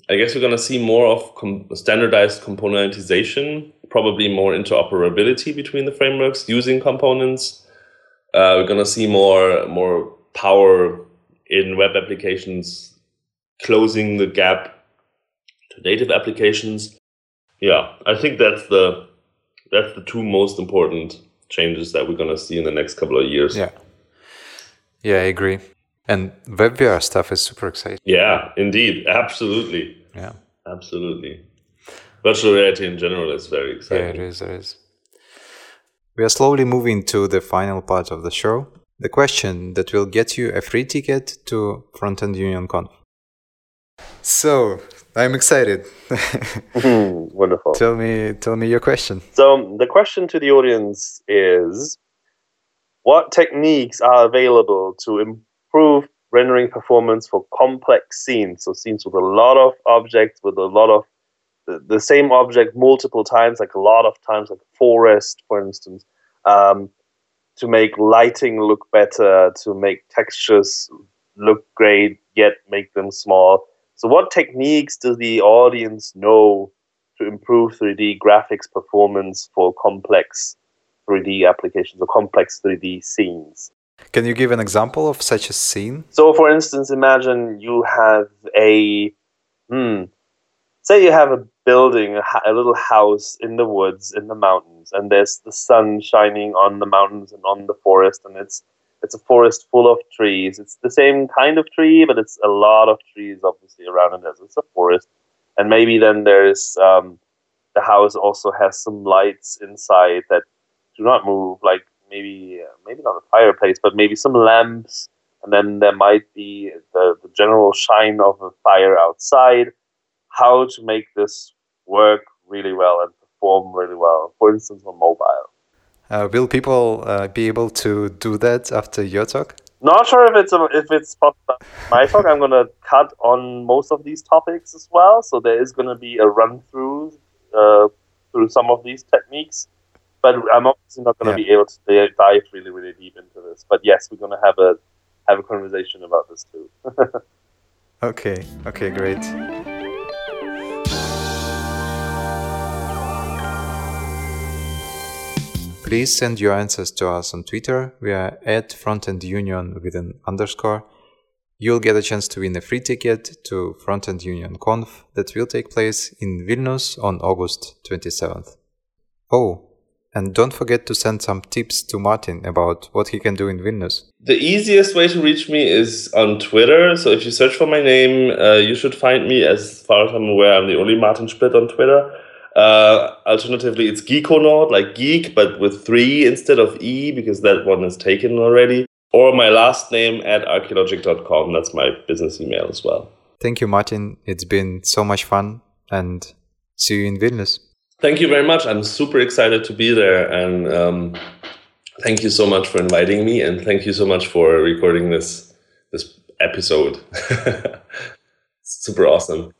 I 0.08 0.16
guess 0.16 0.34
we're 0.34 0.40
gonna 0.40 0.58
see 0.58 0.84
more 0.84 1.06
of 1.06 1.34
com- 1.34 1.66
standardized 1.74 2.42
componentization, 2.42 3.72
probably 3.88 4.28
more 4.28 4.52
interoperability 4.52 5.54
between 5.54 5.86
the 5.86 5.92
frameworks 5.92 6.48
using 6.48 6.80
components 6.80 7.63
uh, 8.34 8.56
we're 8.56 8.66
gonna 8.66 8.84
see 8.84 9.06
more 9.06 9.66
more 9.68 10.12
power 10.34 11.00
in 11.46 11.76
web 11.76 11.92
applications, 11.96 12.94
closing 13.62 14.16
the 14.16 14.26
gap 14.26 14.84
to 15.70 15.80
native 15.82 16.10
applications. 16.10 16.98
Yeah, 17.60 17.92
I 18.06 18.16
think 18.16 18.38
that's 18.38 18.66
the 18.66 19.08
that's 19.70 19.94
the 19.94 20.02
two 20.02 20.22
most 20.22 20.58
important 20.58 21.20
changes 21.48 21.92
that 21.92 22.08
we're 22.08 22.16
gonna 22.16 22.36
see 22.36 22.58
in 22.58 22.64
the 22.64 22.72
next 22.72 22.94
couple 22.94 23.18
of 23.18 23.30
years. 23.30 23.56
Yeah, 23.56 23.70
yeah, 25.02 25.16
I 25.16 25.28
agree. 25.34 25.60
And 26.08 26.32
WebVR 26.46 27.02
stuff 27.02 27.32
is 27.32 27.40
super 27.40 27.68
exciting. 27.68 28.00
Yeah, 28.04 28.50
indeed, 28.56 29.06
absolutely. 29.06 29.96
Yeah, 30.14 30.32
absolutely. 30.66 31.46
Virtual 32.24 32.54
reality 32.54 32.86
in 32.86 32.98
general 32.98 33.30
is 33.30 33.46
very 33.46 33.76
exciting. 33.76 34.06
Yeah, 34.06 34.12
it 34.12 34.18
is. 34.18 34.42
It 34.42 34.50
is. 34.50 34.76
We 36.16 36.22
are 36.22 36.28
slowly 36.28 36.64
moving 36.64 37.02
to 37.06 37.26
the 37.26 37.40
final 37.40 37.82
part 37.82 38.12
of 38.12 38.22
the 38.22 38.30
show. 38.30 38.68
The 39.00 39.08
question 39.08 39.74
that 39.74 39.92
will 39.92 40.06
get 40.06 40.38
you 40.38 40.50
a 40.50 40.60
free 40.60 40.84
ticket 40.84 41.38
to 41.46 41.82
Frontend 41.96 42.36
Union 42.36 42.68
Conf. 42.68 42.88
So, 44.22 44.80
I'm 45.16 45.34
excited. 45.34 45.86
Mm-hmm. 46.74 47.36
Wonderful. 47.36 47.72
Tell 47.74 47.96
me, 47.96 48.34
tell 48.34 48.54
me 48.56 48.68
your 48.68 48.80
question. 48.80 49.22
So, 49.32 49.76
the 49.78 49.86
question 49.86 50.28
to 50.28 50.38
the 50.38 50.50
audience 50.52 51.20
is 51.26 51.98
what 53.02 53.32
techniques 53.32 54.00
are 54.00 54.26
available 54.26 54.94
to 55.04 55.18
improve 55.18 56.08
rendering 56.30 56.68
performance 56.68 57.26
for 57.26 57.44
complex 57.56 58.24
scenes? 58.24 58.64
So, 58.64 58.72
scenes 58.72 59.04
with 59.04 59.14
a 59.14 59.26
lot 59.26 59.56
of 59.56 59.72
objects, 59.86 60.40
with 60.44 60.58
a 60.58 60.66
lot 60.66 60.90
of 60.90 61.04
the, 61.66 61.82
the 61.86 62.00
same 62.00 62.32
object 62.32 62.76
multiple 62.76 63.24
times, 63.24 63.60
like 63.60 63.74
a 63.74 63.80
lot 63.80 64.06
of 64.06 64.14
times, 64.26 64.50
like 64.50 64.60
forest, 64.76 65.42
for 65.48 65.64
instance, 65.64 66.04
um, 66.44 66.90
to 67.56 67.68
make 67.68 67.96
lighting 67.98 68.60
look 68.60 68.86
better, 68.92 69.52
to 69.62 69.74
make 69.74 70.08
textures 70.08 70.90
look 71.36 71.64
great, 71.74 72.18
yet 72.34 72.54
make 72.68 72.92
them 72.94 73.10
small. 73.10 73.64
So, 73.96 74.08
what 74.08 74.30
techniques 74.30 74.96
does 74.96 75.16
the 75.16 75.40
audience 75.40 76.12
know 76.14 76.72
to 77.18 77.26
improve 77.26 77.78
3D 77.78 78.18
graphics 78.18 78.70
performance 78.70 79.48
for 79.54 79.72
complex 79.80 80.56
3D 81.08 81.48
applications 81.48 82.00
or 82.00 82.08
complex 82.12 82.60
3D 82.64 83.04
scenes? 83.04 83.70
Can 84.12 84.24
you 84.24 84.34
give 84.34 84.50
an 84.50 84.58
example 84.58 85.08
of 85.08 85.22
such 85.22 85.48
a 85.48 85.52
scene? 85.52 86.04
So, 86.10 86.34
for 86.34 86.50
instance, 86.50 86.90
imagine 86.90 87.60
you 87.60 87.84
have 87.84 88.26
a 88.56 89.14
hmm, 89.70 90.04
say 90.82 91.04
you 91.04 91.12
have 91.12 91.30
a 91.30 91.46
building, 91.64 92.16
a, 92.16 92.22
a, 92.46 92.52
little 92.52 92.74
house 92.74 93.36
in 93.40 93.56
the 93.56 93.64
woods, 93.64 94.12
in 94.16 94.28
the 94.28 94.34
mountains, 94.34 94.90
and 94.92 95.10
there's 95.10 95.38
the 95.44 95.52
sun 95.52 96.00
shining 96.00 96.52
on 96.54 96.78
the 96.78 96.86
mountains 96.86 97.32
and 97.32 97.42
on 97.44 97.66
the 97.66 97.74
forest, 97.82 98.22
and 98.24 98.36
it's 98.36 98.62
it's 99.02 99.14
a 99.14 99.18
forest 99.18 99.66
full 99.70 99.90
of 99.90 99.98
trees. 100.10 100.58
It's 100.58 100.76
the 100.76 100.90
same 100.90 101.28
kind 101.28 101.58
of 101.58 101.70
tree, 101.72 102.06
but 102.06 102.18
it's 102.18 102.38
a 102.42 102.48
lot 102.48 102.88
of 102.88 102.98
trees, 103.12 103.38
obviously, 103.44 103.86
around 103.86 104.14
it 104.14 104.26
as 104.26 104.40
it's 104.40 104.56
a 104.56 104.62
forest. 104.74 105.08
And 105.58 105.68
maybe 105.68 105.98
then 105.98 106.24
there's 106.24 106.76
um, 106.78 107.18
the 107.74 107.82
house 107.82 108.14
also 108.14 108.50
has 108.52 108.78
some 108.78 109.04
lights 109.04 109.58
inside 109.60 110.22
that 110.30 110.44
do 110.96 111.04
not 111.04 111.26
move, 111.26 111.58
like 111.62 111.86
maybe 112.10 112.60
uh, 112.62 112.72
maybe 112.86 113.02
not 113.02 113.16
a 113.16 113.28
fireplace, 113.30 113.78
but 113.82 113.94
maybe 113.94 114.16
some 114.16 114.32
lamps. 114.32 115.08
And 115.42 115.52
then 115.52 115.80
there 115.80 115.94
might 115.94 116.32
be 116.32 116.70
the, 116.94 117.16
the 117.22 117.28
general 117.34 117.74
shine 117.74 118.18
of 118.20 118.40
a 118.40 118.50
fire 118.62 118.98
outside 118.98 119.72
how 120.40 120.66
to 120.74 120.82
make 120.92 121.06
this 121.16 121.54
work 121.86 122.22
really 122.46 122.72
well 122.72 122.96
and 123.02 123.12
perform 123.20 123.74
really 123.74 123.94
well, 124.06 124.34
for 124.38 124.52
instance, 124.54 124.82
on 124.86 124.98
mobile. 124.98 125.46
Uh, 126.10 126.28
will 126.32 126.46
people 126.48 127.02
uh, 127.06 127.28
be 127.28 127.46
able 127.48 127.70
to 127.70 128.08
do 128.26 128.36
that 128.38 128.70
after 128.72 129.02
your 129.02 129.26
talk? 129.26 129.56
Not 129.80 130.06
sure 130.06 130.24
if 130.30 130.34
it's 130.42 130.52
a, 130.52 130.60
if 130.72 130.86
it's 130.90 131.14
possible. 131.14 131.56
My 131.90 132.06
talk, 132.06 132.24
I'm 132.26 132.40
gonna 132.40 132.64
cut 132.88 133.12
on 133.18 133.64
most 133.66 133.92
of 133.92 134.02
these 134.04 134.22
topics 134.22 134.74
as 134.74 134.88
well, 134.90 135.22
so 135.22 135.40
there 135.40 135.60
is 135.60 135.72
gonna 135.72 135.94
be 136.08 136.18
a 136.18 136.26
run 136.26 136.60
through 136.70 137.12
uh, 137.56 137.88
through 138.32 138.48
some 138.48 138.70
of 138.70 138.82
these 138.84 139.02
techniques. 139.04 139.68
but 140.22 140.36
I'm 140.54 140.66
obviously 140.66 141.04
not 141.04 141.18
going 141.18 141.36
to 141.36 141.38
Yeah. 141.42 141.46
be 141.46 141.52
able 141.52 141.66
to 141.66 142.08
dive 142.16 142.44
really, 142.54 142.70
really 142.70 142.94
deep 143.02 143.14
into 143.22 143.38
this. 143.46 143.66
But 143.68 143.80
yes, 143.84 144.08
we're 144.10 144.22
going 144.24 144.30
to 144.38 144.40
have 144.42 144.58
a 144.58 144.70
have 145.28 145.38
a 145.38 145.42
conversation 145.42 146.02
about 146.02 146.24
this 146.30 146.46
too. 146.50 146.66
Okay, 148.02 148.38
okay, 148.66 148.90
great. 148.90 149.73
Please 155.84 156.16
send 156.16 156.40
your 156.40 156.54
answers 156.54 156.90
to 156.92 157.06
us 157.10 157.34
on 157.34 157.44
Twitter. 157.44 157.94
We 158.00 158.10
are 158.10 158.38
at 158.46 158.70
Frontend 158.70 159.22
Union 159.22 159.78
with 159.84 159.94
an 159.94 160.14
underscore. 160.26 160.86
You'll 161.58 161.78
get 161.78 161.94
a 161.94 162.00
chance 162.00 162.26
to 162.28 162.40
win 162.40 162.56
a 162.56 162.62
free 162.62 162.80
ticket 162.80 163.44
to 163.44 163.76
Frontend 163.84 164.24
Union 164.24 164.56
Conf 164.56 165.04
that 165.12 165.34
will 165.36 165.46
take 165.46 165.70
place 165.70 166.14
in 166.20 166.46
Vilnius 166.48 166.98
on 167.04 167.18
August 167.20 167.74
27th. 167.86 168.56
Oh, 169.30 169.68
and 170.14 170.34
don't 170.34 170.54
forget 170.54 170.86
to 170.86 170.94
send 170.94 171.20
some 171.20 171.42
tips 171.42 171.82
to 171.82 171.98
Martin 171.98 172.46
about 172.46 172.88
what 172.92 173.08
he 173.08 173.18
can 173.18 173.34
do 173.34 173.48
in 173.48 173.58
Vilnius. 173.58 174.04
The 174.20 174.38
easiest 174.38 174.94
way 174.94 175.08
to 175.08 175.20
reach 175.20 175.50
me 175.50 175.68
is 175.68 176.10
on 176.14 176.38
Twitter. 176.38 176.96
So 176.96 177.10
if 177.10 177.26
you 177.26 177.30
search 177.30 177.56
for 177.56 177.66
my 177.66 177.82
name, 177.82 178.30
uh, 178.40 178.54
you 178.54 178.74
should 178.74 178.94
find 178.94 179.28
me. 179.28 179.44
As 179.44 179.82
far 179.82 180.08
as 180.08 180.14
I'm 180.14 180.30
aware, 180.30 180.54
I'm 180.54 180.66
the 180.66 180.78
only 180.78 180.96
Martin 180.98 181.26
Splitt 181.26 181.54
on 181.54 181.68
Twitter. 181.68 182.10
Uh, 182.54 183.14
alternatively, 183.26 183.88
it's 183.88 184.00
Geekonaut, 184.00 184.70
like 184.70 184.94
geek, 184.94 185.34
but 185.34 185.58
with 185.58 185.84
three 185.84 186.26
instead 186.26 186.58
of 186.58 186.80
E, 186.80 187.10
because 187.10 187.40
that 187.40 187.64
one 187.66 187.84
is 187.84 187.96
taken 187.96 188.38
already. 188.38 188.86
Or 189.12 189.34
my 189.34 189.48
last 189.48 189.92
name 189.92 190.22
at 190.24 190.44
archilogic.com. 190.44 191.52
That's 191.52 191.74
my 191.74 191.90
business 192.08 192.40
email 192.40 192.66
as 192.68 192.82
well. 192.84 193.10
Thank 193.40 193.60
you, 193.60 193.68
Martin. 193.68 194.16
It's 194.24 194.44
been 194.44 194.82
so 194.82 195.04
much 195.04 195.24
fun 195.24 195.60
and 195.90 196.32
see 196.76 197.00
you 197.00 197.06
in 197.06 197.18
Vilnius. 197.18 197.58
Thank 198.00 198.20
you 198.20 198.28
very 198.28 198.46
much. 198.46 198.66
I'm 198.66 198.82
super 198.82 199.20
excited 199.20 199.64
to 199.64 199.72
be 199.72 199.92
there. 199.92 200.30
And 200.30 200.72
um, 200.72 201.14
thank 202.02 202.22
you 202.22 202.30
so 202.30 202.46
much 202.46 202.66
for 202.68 202.78
inviting 202.78 203.24
me. 203.24 203.40
And 203.40 203.60
thank 203.60 203.86
you 203.86 203.92
so 203.92 204.04
much 204.06 204.26
for 204.26 204.56
recording 204.56 205.10
this, 205.10 205.54
this 205.92 206.18
episode. 206.40 207.00
super 208.62 209.06
awesome. 209.06 209.52